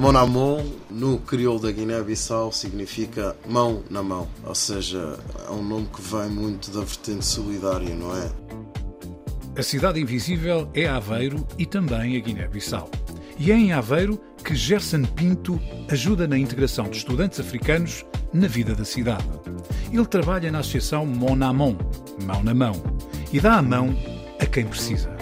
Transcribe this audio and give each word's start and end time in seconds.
Mão 0.00 0.12
na 0.12 0.24
mão, 0.24 0.64
no 0.90 1.18
crioulo 1.18 1.60
da 1.60 1.70
Guiné-Bissau, 1.70 2.50
significa 2.52 3.36
mão 3.46 3.84
na 3.90 4.02
mão. 4.02 4.26
Ou 4.46 4.54
seja, 4.54 5.18
é 5.46 5.52
um 5.52 5.62
nome 5.62 5.88
que 5.94 6.00
vem 6.00 6.30
muito 6.30 6.70
da 6.70 6.80
vertente 6.80 7.26
solidária, 7.26 7.94
não 7.94 8.16
é? 8.16 8.32
A 9.58 9.62
Cidade 9.62 10.00
Invisível 10.00 10.70
é 10.72 10.88
Aveiro 10.88 11.46
e 11.58 11.66
também 11.66 12.16
a 12.16 12.20
Guiné-Bissau. 12.20 12.90
E 13.38 13.52
é 13.52 13.54
em 13.54 13.74
Aveiro 13.74 14.18
que 14.42 14.54
Gerson 14.54 15.02
Pinto 15.02 15.60
ajuda 15.90 16.26
na 16.26 16.38
integração 16.38 16.88
de 16.88 16.96
estudantes 16.96 17.38
africanos 17.38 18.02
na 18.32 18.48
vida 18.48 18.74
da 18.74 18.86
cidade. 18.86 19.28
Ele 19.92 20.06
trabalha 20.06 20.50
na 20.50 20.60
associação 20.60 21.04
Mão 21.04 21.36
na 21.36 21.52
Mão, 21.52 21.76
mão 22.24 22.42
na 22.42 22.54
mão, 22.54 22.72
e 23.30 23.38
dá 23.38 23.58
a 23.58 23.62
mão 23.62 23.94
a 24.40 24.46
quem 24.46 24.64
precisa. 24.64 25.19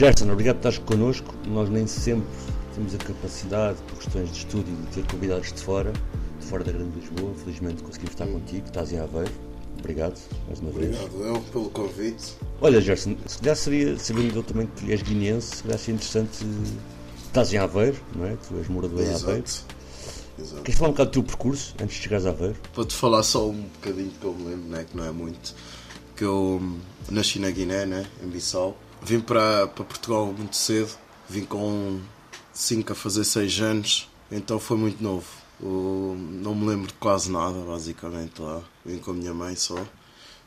Gerson, 0.00 0.32
obrigado 0.32 0.56
por 0.56 0.68
estares 0.68 0.78
connosco. 0.88 1.34
Nós 1.46 1.68
nem 1.68 1.86
sempre 1.86 2.26
temos 2.74 2.94
a 2.94 2.96
capacidade, 2.96 3.76
por 3.86 3.98
questões 3.98 4.30
de 4.30 4.38
estudo 4.38 4.64
e 4.66 4.86
de 4.86 4.94
ter 4.94 5.12
convidados 5.12 5.52
de 5.52 5.60
fora, 5.60 5.92
de 6.40 6.46
fora 6.46 6.64
da 6.64 6.72
Grande 6.72 6.98
Lisboa. 6.98 7.34
Felizmente 7.34 7.82
conseguimos 7.82 8.12
estar 8.12 8.26
contigo, 8.26 8.64
estás 8.64 8.92
em 8.92 8.98
Aveiro. 8.98 9.30
Obrigado, 9.78 10.18
mais 10.46 10.58
uma 10.60 10.70
vez. 10.70 10.98
Obrigado 10.98 11.22
eu 11.22 11.42
pelo 11.52 11.68
convite. 11.68 12.34
Olha, 12.62 12.80
Gerson, 12.80 13.14
se 13.26 13.38
calhar 13.40 13.54
seria, 13.54 13.98
sabendo 13.98 14.36
eu 14.36 14.42
também 14.42 14.66
que 14.74 14.90
és 14.90 15.02
guineense, 15.02 15.56
se 15.56 15.62
calhar 15.64 15.78
seria 15.78 15.96
interessante. 15.96 16.46
Estás 17.26 17.52
em 17.52 17.58
Aveiro, 17.58 17.98
não 18.16 18.24
é? 18.24 18.36
Tu 18.36 18.56
és 18.56 18.68
morador 18.68 19.02
em 19.02 19.14
Aveiro. 19.14 19.44
Exato. 19.44 20.62
Queres 20.62 20.78
falar 20.78 20.88
um 20.88 20.92
bocado 20.92 21.10
do 21.10 21.12
teu 21.12 21.22
percurso 21.24 21.74
antes 21.78 21.96
de 21.96 22.02
chegares 22.02 22.24
a 22.24 22.30
Aveiro? 22.30 22.56
Vou-te 22.74 22.94
falar 22.94 23.22
só 23.22 23.50
um 23.50 23.64
bocadinho 23.64 24.12
que 24.18 24.24
eu 24.24 24.32
me 24.32 24.44
lembro, 24.44 24.66
né, 24.70 24.86
que 24.90 24.96
não 24.96 25.04
é 25.04 25.10
muito. 25.10 25.54
Que 26.16 26.24
eu 26.24 26.58
hum, 26.58 26.78
nasci 27.10 27.38
na 27.38 27.50
Guiné, 27.50 27.84
né, 27.84 28.06
em 28.24 28.28
Bissau. 28.28 28.74
Vim 29.02 29.20
para, 29.20 29.66
para 29.66 29.84
Portugal 29.84 30.26
muito 30.26 30.56
cedo. 30.56 30.90
Vim 31.28 31.44
com 31.44 32.00
5 32.52 32.92
a 32.92 32.94
fazer 32.94 33.24
6 33.24 33.60
anos. 33.60 34.08
Então 34.30 34.58
foi 34.58 34.76
muito 34.76 35.02
novo. 35.02 35.26
Eu 35.62 36.16
não 36.18 36.54
me 36.54 36.66
lembro 36.66 36.88
de 36.88 36.94
quase 36.94 37.30
nada, 37.30 37.58
basicamente, 37.60 38.40
lá. 38.40 38.62
Vim 38.84 38.98
com 38.98 39.10
a 39.10 39.14
minha 39.14 39.34
mãe 39.34 39.54
só, 39.56 39.76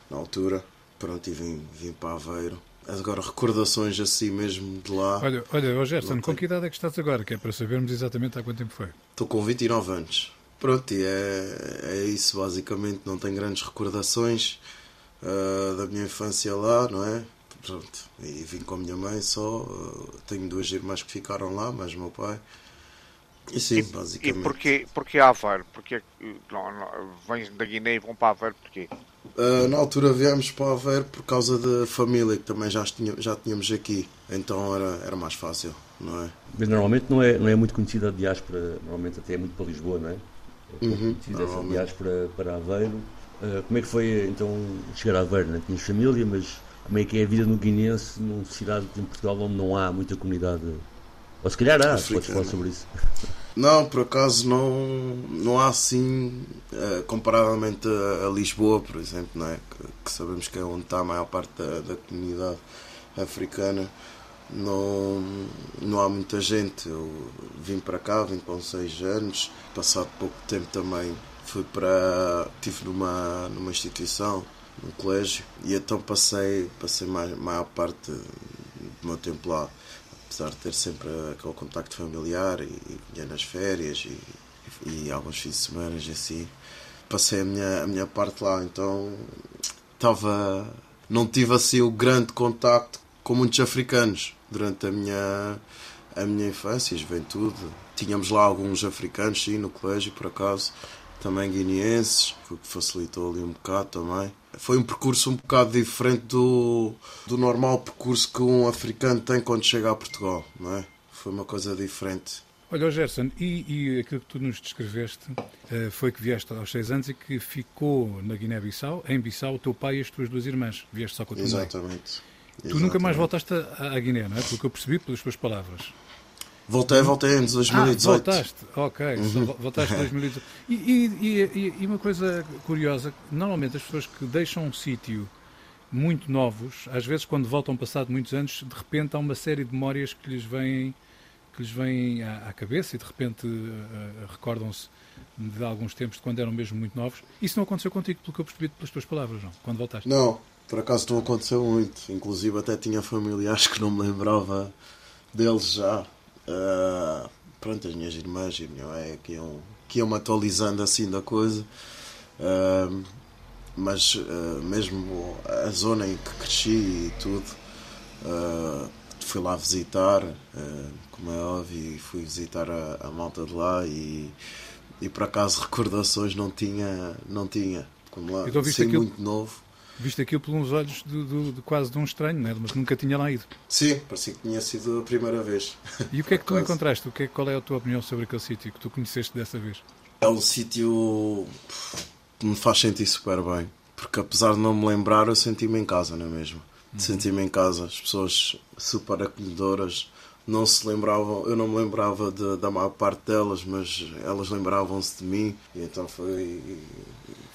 na 0.10 0.18
altura. 0.18 0.64
Pronto, 0.98 1.30
e 1.30 1.34
vim, 1.34 1.62
vim 1.74 1.92
para 1.92 2.14
Aveiro. 2.14 2.60
Agora, 2.88 3.22
recordações 3.22 4.00
assim 4.00 4.32
mesmo 4.32 4.82
de 4.82 4.92
lá. 4.92 5.20
Olha, 5.20 5.44
olha 5.54 5.80
oh 5.80 5.86
Gerson, 5.86 6.20
com 6.20 6.36
que 6.36 6.46
idade 6.46 6.66
é 6.66 6.70
que 6.70 6.76
estás 6.76 6.98
agora? 7.00 7.24
Que 7.24 7.36
é 7.36 7.38
para 7.38 7.52
sabermos 7.52 7.92
exatamente 7.92 8.38
há 8.38 8.44
quanto 8.44 8.58
tempo 8.58 8.74
foi. 8.74 8.88
Estou 9.12 9.28
com 9.28 9.44
29 9.44 9.92
anos. 9.92 10.34
Pronto, 10.60 10.94
e 10.94 11.04
é, 11.04 11.82
é 11.84 12.06
isso 12.06 12.40
basicamente. 12.40 13.02
Não 13.06 13.18
tenho 13.18 13.36
grandes 13.36 13.64
recordações 13.64 14.60
ah, 15.22 15.76
da 15.78 15.86
minha 15.88 16.04
infância 16.04 16.54
lá, 16.56 16.88
não 16.90 17.04
é? 17.04 17.24
Pronto, 17.66 18.10
e 18.20 18.44
vim 18.44 18.60
com 18.60 18.76
a 18.76 18.78
minha 18.78 18.96
mãe 18.96 19.22
só. 19.22 19.66
ah, 19.70 20.18
tenho 20.28 20.48
duas 20.50 20.72
irmãs 20.72 21.02
que 21.02 21.12
ficaram 21.12 21.56
lá, 21.56 21.72
mais 21.72 21.94
o 21.94 22.00
meu 22.00 22.12
pai. 22.12 22.40
E 23.54 23.60
sim, 23.60 23.84
E 24.28 24.32
basicamente. 24.34 24.44
porquê, 24.44 24.74
porquê 24.96 25.20
Aveiro? 25.20 25.66
Porquê 25.74 25.96
não, 26.52 26.66
não, 26.80 27.18
vens 27.28 27.50
da 27.58 27.66
Guiné 27.66 27.96
e 27.96 28.00
vão 28.00 28.16
para 28.16 28.30
Aveiro? 28.32 28.56
Porquê? 28.62 28.90
Ah, 29.38 29.68
na 29.68 29.78
altura 29.78 30.14
viemos 30.14 30.52
para 30.52 30.72
Aveiro 30.74 31.06
por 31.06 31.24
causa 31.24 31.58
da 31.58 31.88
família 31.88 32.38
que 32.38 32.44
também 32.44 32.70
já, 32.70 32.84
tinha, 32.84 33.14
já 33.18 33.36
tínhamos 33.36 33.72
aqui. 33.72 34.08
Então 34.30 34.76
era, 34.76 35.00
era 35.06 35.16
mais 35.16 35.34
fácil, 35.34 35.74
não 36.00 36.24
é? 36.24 36.30
Mas 36.58 36.68
normalmente 36.70 37.06
não 37.10 37.22
é, 37.22 37.38
não 37.38 37.48
é 37.48 37.56
muito 37.56 37.74
conhecida 37.74 38.10
a 38.10 38.12
diáspora, 38.12 38.78
normalmente 38.84 39.20
até 39.20 39.34
é 39.34 39.38
muito 39.38 39.56
para 39.56 39.66
Lisboa, 39.66 40.00
não 40.00 40.10
é? 40.10 40.18
É 40.74 40.80
Uhum, 40.82 41.16
conhecida 41.16 41.44
essa 41.44 41.62
diáspora 41.62 42.30
para 42.36 42.56
Aveiro. 42.56 43.02
Ah, 43.42 43.64
como 43.68 43.78
é 43.78 43.82
que 43.82 43.88
foi 43.88 44.28
então 44.30 44.84
chegar 44.96 45.18
a 45.18 45.22
Aveiro? 45.22 45.50
Né? 45.50 45.62
Tinhas 45.66 45.82
família, 45.82 46.26
mas 46.26 46.62
como 46.86 46.98
é 47.00 47.06
que 47.06 47.20
é 47.20 47.24
a 47.24 47.28
vida 47.28 47.46
no 47.46 47.58
Guinense, 47.58 48.22
numa 48.22 48.46
cidade 48.46 48.86
em 48.98 49.04
Portugal 49.04 49.40
onde 49.40 49.56
não 49.56 49.78
há 49.78 49.92
muita 49.92 50.16
comunidade? 50.16 50.62
Ou 51.44 51.50
se 51.50 51.58
calhar 51.58 51.82
há, 51.82 51.98
podes 51.98 52.28
falar 52.28 52.46
sobre 52.46 52.70
isso. 52.70 52.88
Não, 53.56 53.86
por 53.86 54.02
acaso 54.02 54.50
não, 54.50 55.16
não 55.30 55.60
há 55.60 55.68
assim, 55.68 56.44
eh, 56.72 57.04
comparavelmente 57.06 57.88
a, 57.88 58.26
a 58.26 58.30
Lisboa, 58.32 58.80
por 58.80 58.96
exemplo, 58.96 59.30
não 59.36 59.46
é? 59.46 59.60
que, 59.70 59.88
que 60.06 60.12
sabemos 60.12 60.48
que 60.48 60.58
é 60.58 60.64
onde 60.64 60.82
está 60.82 60.98
a 60.98 61.04
maior 61.04 61.26
parte 61.26 61.52
da, 61.56 61.82
da 61.82 61.96
comunidade 61.96 62.58
africana, 63.16 63.88
não, 64.50 65.24
não 65.80 66.00
há 66.00 66.10
muita 66.10 66.42
gente. 66.42 66.90
Eu 66.90 67.12
vim 67.64 67.80
para 67.80 68.00
cá, 68.00 68.24
vim 68.24 68.40
com 68.40 68.60
6 68.60 69.04
anos, 69.04 69.52
passado 69.76 70.08
pouco 70.18 70.34
tempo 70.48 70.66
também 70.72 71.16
fui 71.46 71.64
para. 71.64 72.48
estive 72.56 72.86
numa, 72.86 73.50
numa 73.50 73.72
instituição, 73.72 74.44
num 74.82 74.92
colégio, 74.92 75.44
e 75.64 75.74
então 75.74 76.02
passei, 76.02 76.70
passei 76.80 77.08
mais, 77.08 77.38
maior 77.38 77.66
parte 77.66 78.12
do 78.12 79.08
meu 79.08 79.18
tempo 79.18 79.50
lá 79.50 79.70
apesar 80.34 80.50
de 80.50 80.56
ter 80.56 80.74
sempre 80.74 81.10
aquele 81.32 81.54
contacto 81.54 81.96
familiar 81.96 82.60
e, 82.62 83.00
e 83.16 83.22
nas 83.22 83.44
férias 83.44 84.08
e, 84.08 84.18
e 84.90 85.12
alguns 85.12 85.38
fins 85.38 85.52
de 85.52 85.58
semana 85.58 85.96
e 85.96 86.12
assim, 86.12 86.48
passei 87.08 87.42
a 87.42 87.46
minha, 87.46 87.84
a 87.84 87.88
minha 87.88 88.08
parte 88.08 88.44
lá, 88.44 88.64
então 88.64 89.16
estava. 89.94 90.68
não 91.08 91.28
tive 91.28 91.54
assim 91.54 91.82
o 91.82 91.92
grande 91.92 92.34
contacto 92.34 93.00
com 93.24 93.36
muitos 93.36 93.60
africanos 93.60 94.36
durante 94.50 94.88
a 94.88 94.92
minha, 94.92 95.60
a 96.16 96.26
minha 96.26 96.50
infância 96.50 96.96
e 96.96 96.98
juventude. 96.98 97.56
Tínhamos 97.96 98.32
lá 98.32 98.42
alguns 98.42 98.84
africanos, 98.84 99.44
sim, 99.44 99.60
no 99.60 99.70
colégio, 99.70 100.12
por 100.14 100.28
acaso, 100.28 100.74
também 101.22 101.52
guineenses, 101.52 102.36
o 102.50 102.58
que 102.58 102.68
facilitou 102.68 103.32
ali 103.32 103.44
um 103.44 103.52
bocado 103.52 103.90
também. 103.90 104.34
Foi 104.58 104.78
um 104.78 104.84
percurso 104.84 105.32
um 105.32 105.36
bocado 105.36 105.72
diferente 105.72 106.24
do, 106.28 106.94
do 107.26 107.38
normal 107.38 107.80
percurso 107.80 108.32
que 108.32 108.42
um 108.42 108.68
africano 108.68 109.20
tem 109.20 109.42
quando 109.42 109.64
chega 109.64 109.92
a 109.92 109.96
Portugal, 109.96 110.46
não 110.60 110.78
é? 110.78 110.86
Foi 111.12 111.32
uma 111.32 111.46
coisa 111.46 111.76
diferente. 111.76 112.44
Olha, 112.72 112.90
Gerson, 112.90 113.30
e, 113.40 113.66
e 113.68 114.00
aquilo 114.00 114.20
que 114.22 114.28
tu 114.28 114.40
nos 114.40 114.60
descreveste 114.60 115.20
eh, 115.72 115.90
foi 115.92 116.12
que 116.12 116.20
vieste 116.22 116.52
aos 116.52 116.72
6 116.72 116.92
anos 116.92 117.10
e 117.10 117.14
que 117.14 117.40
ficou 117.40 118.20
na 118.24 118.36
Guiné-Bissau, 118.36 119.04
em 119.08 119.20
Bissau, 119.20 119.56
o 119.56 119.60
teu 119.60 119.76
pai 119.76 119.98
e 119.98 120.02
as 120.02 120.10
tuas 120.10 120.28
duas 120.28 120.48
irmãs. 120.48 120.84
Vieste 120.92 121.16
só 121.16 121.24
com 121.24 121.36
a 121.36 121.38
tua 121.38 121.46
mãe. 121.46 121.54
Exatamente. 121.54 122.22
Tu 122.62 122.80
nunca 122.80 122.98
mais 123.00 123.16
Exatamente. 123.16 123.18
voltaste 123.18 123.54
à 123.54 123.96
à 123.96 124.00
Guiné, 124.00 124.28
não 124.28 124.38
é? 124.38 124.42
Pelo 124.42 124.58
que 124.58 124.66
eu 124.66 124.70
percebi 124.72 124.98
pelas 124.98 125.22
tuas 125.22 125.36
palavras. 125.36 125.94
Voltei, 126.68 127.02
voltei 127.02 127.38
em 127.38 127.46
2018. 127.46 128.08
Ah, 128.08 128.12
voltaste, 128.34 128.56
ok, 128.76 129.16
vo- 129.18 129.56
voltaste 129.60 129.94
em 129.94 129.98
2018. 130.10 130.46
E, 130.70 130.74
e, 130.74 131.42
e- 131.60 131.74
e 131.82 131.86
uma 131.86 131.98
coisa 132.00 132.46
curiosa, 132.66 133.14
normalmente 133.32 133.76
as 133.78 133.84
pessoas 133.84 134.06
que 134.08 134.26
deixam 134.26 134.66
um 134.66 134.74
sítio 134.74 135.30
muito 135.92 136.32
novos, 136.32 136.88
às 136.92 137.06
vezes 137.06 137.26
quando 137.26 137.48
voltam 137.48 137.76
passado 137.78 138.10
muitos 138.12 138.34
anos, 138.34 138.64
de 138.68 138.76
repente 138.76 139.16
há 139.16 139.20
uma 139.20 139.36
série 139.36 139.64
de 139.64 139.72
memórias 139.74 140.14
que 140.14 140.30
lhes 140.30 140.44
vêm, 140.44 140.94
que 141.56 141.62
lhes 141.62 141.70
vêm 141.72 142.24
à, 142.24 142.48
à 142.50 142.54
cabeça 142.54 142.96
e 142.96 143.00
de 143.00 143.06
repente 143.06 143.46
eh, 143.46 144.26
recordam-se 144.32 144.88
de 145.38 145.64
alguns 145.64 145.94
tempos 145.94 146.18
de 146.18 146.24
quando 146.24 146.40
eram 146.40 146.52
mesmo 146.52 146.80
muito 146.80 146.98
novos. 146.98 147.22
Isso 147.42 147.60
não 147.60 147.64
aconteceu 147.64 147.92
contigo, 147.92 148.20
pelo 148.24 148.34
que 148.34 148.42
eu 148.42 148.46
percebi 148.46 148.70
pelas 148.70 148.90
tuas 148.90 149.06
palavras, 149.06 149.44
não? 149.44 149.52
Quando 149.64 149.78
voltaste. 149.78 150.08
Não, 150.10 150.40
por 150.68 150.80
acaso 150.80 151.06
não 151.12 151.20
aconteceu 151.20 151.64
muito. 151.64 152.12
Inclusive 152.12 152.58
até 152.58 152.76
tinha 152.78 153.02
familiares 153.02 153.68
que 153.68 153.80
não 153.82 153.92
me 153.92 154.02
lembrava 154.02 154.74
deles 155.34 155.74
já. 155.74 156.06
Ah, 156.48 157.30
pronto, 157.62 157.88
as 157.88 157.96
minhas 157.96 158.14
irmãs 158.16 158.58
e 158.60 158.66
a 158.66 158.68
minha 158.68 158.86
mãe 158.86 159.20
que 159.24 159.34
iam, 159.34 159.60
que 159.88 160.00
iam 160.00 160.08
me 160.08 160.16
atualizando 160.16 160.82
assim 160.84 161.10
da 161.10 161.22
coisa. 161.22 161.66
Ah, 162.40 162.90
mas 163.76 164.18
ah, 164.20 164.60
mesmo 164.64 165.38
a 165.46 165.70
zona 165.70 166.06
em 166.08 166.18
que 166.18 166.30
cresci 166.36 166.70
e 166.70 167.14
tudo, 167.20 167.44
ah, 168.26 168.88
fui 169.20 169.42
lá 169.42 169.56
visitar, 169.56 170.22
como 171.12 171.32
é 171.32 171.38
óbvio, 171.38 171.96
e 171.96 171.98
fui 171.98 172.22
visitar 172.22 172.70
a, 172.70 172.98
a 173.08 173.10
malta 173.12 173.46
de 173.46 173.54
lá 173.54 173.86
e, 173.86 174.30
e 175.02 175.08
por 175.10 175.24
acaso 175.24 175.62
recordações 175.62 176.36
não 176.36 176.52
tinha, 176.52 177.16
não 177.28 177.48
tinha. 177.48 177.88
Como 178.12 178.32
lá, 178.36 178.48
Então 178.48 178.62
viste 178.62 178.84
aquilo- 178.84 179.04
muito 179.04 179.20
novo. 179.22 179.63
Viste 180.04 180.22
aquilo 180.22 180.42
pelos 180.42 180.74
olhos 180.74 181.02
de, 181.06 181.24
de, 181.24 181.52
de 181.54 181.62
quase 181.62 181.90
de 181.90 181.98
um 181.98 182.04
estranho, 182.04 182.38
né? 182.38 182.54
mas 182.60 182.74
nunca 182.74 182.94
tinha 182.94 183.18
lá 183.18 183.32
ido. 183.32 183.46
Sim, 183.70 184.00
parecia 184.00 184.34
que 184.34 184.42
tinha 184.42 184.60
sido 184.60 185.00
a 185.00 185.02
primeira 185.04 185.42
vez. 185.42 185.78
E 186.12 186.20
o 186.20 186.24
que 186.26 186.34
é 186.34 186.38
que 186.38 186.44
tu 186.44 186.60
encontraste? 186.60 187.08
O 187.08 187.12
que 187.12 187.24
é, 187.24 187.28
qual 187.28 187.50
é 187.50 187.56
a 187.56 187.62
tua 187.62 187.78
opinião 187.78 188.02
sobre 188.02 188.26
aquele 188.26 188.42
sítio 188.42 188.74
que 188.74 188.80
tu 188.80 188.90
conheceste 188.90 189.34
dessa 189.34 189.58
vez? 189.58 189.82
É 190.20 190.28
um 190.28 190.42
sítio 190.42 191.48
que 192.38 192.46
me 192.46 192.56
faz 192.56 192.80
sentir 192.80 193.06
super 193.06 193.42
bem. 193.42 193.70
Porque 193.96 194.20
apesar 194.20 194.54
de 194.54 194.60
não 194.60 194.74
me 194.74 194.86
lembrar, 194.86 195.28
eu 195.30 195.36
senti-me 195.36 195.80
em 195.80 195.86
casa, 195.86 196.18
não 196.18 196.26
é 196.26 196.30
mesmo? 196.30 196.62
Uhum. 196.94 197.00
Senti-me 197.00 197.42
em 197.42 197.48
casa. 197.48 197.86
As 197.86 198.02
pessoas 198.02 198.58
super 198.78 199.22
acolhedoras 199.24 200.12
não 200.46 200.66
se 200.66 200.86
lembravam, 200.86 201.46
eu 201.48 201.56
não 201.56 201.68
me 201.68 201.78
lembrava 201.78 202.32
de, 202.32 202.58
da 202.58 202.70
maior 202.70 202.90
parte 202.90 203.22
delas, 203.26 203.64
mas 203.64 204.06
elas 204.24 204.50
lembravam-se 204.50 205.20
de 205.20 205.24
mim 205.24 205.56
e 205.74 205.82
então 205.82 206.08
foi, 206.08 206.62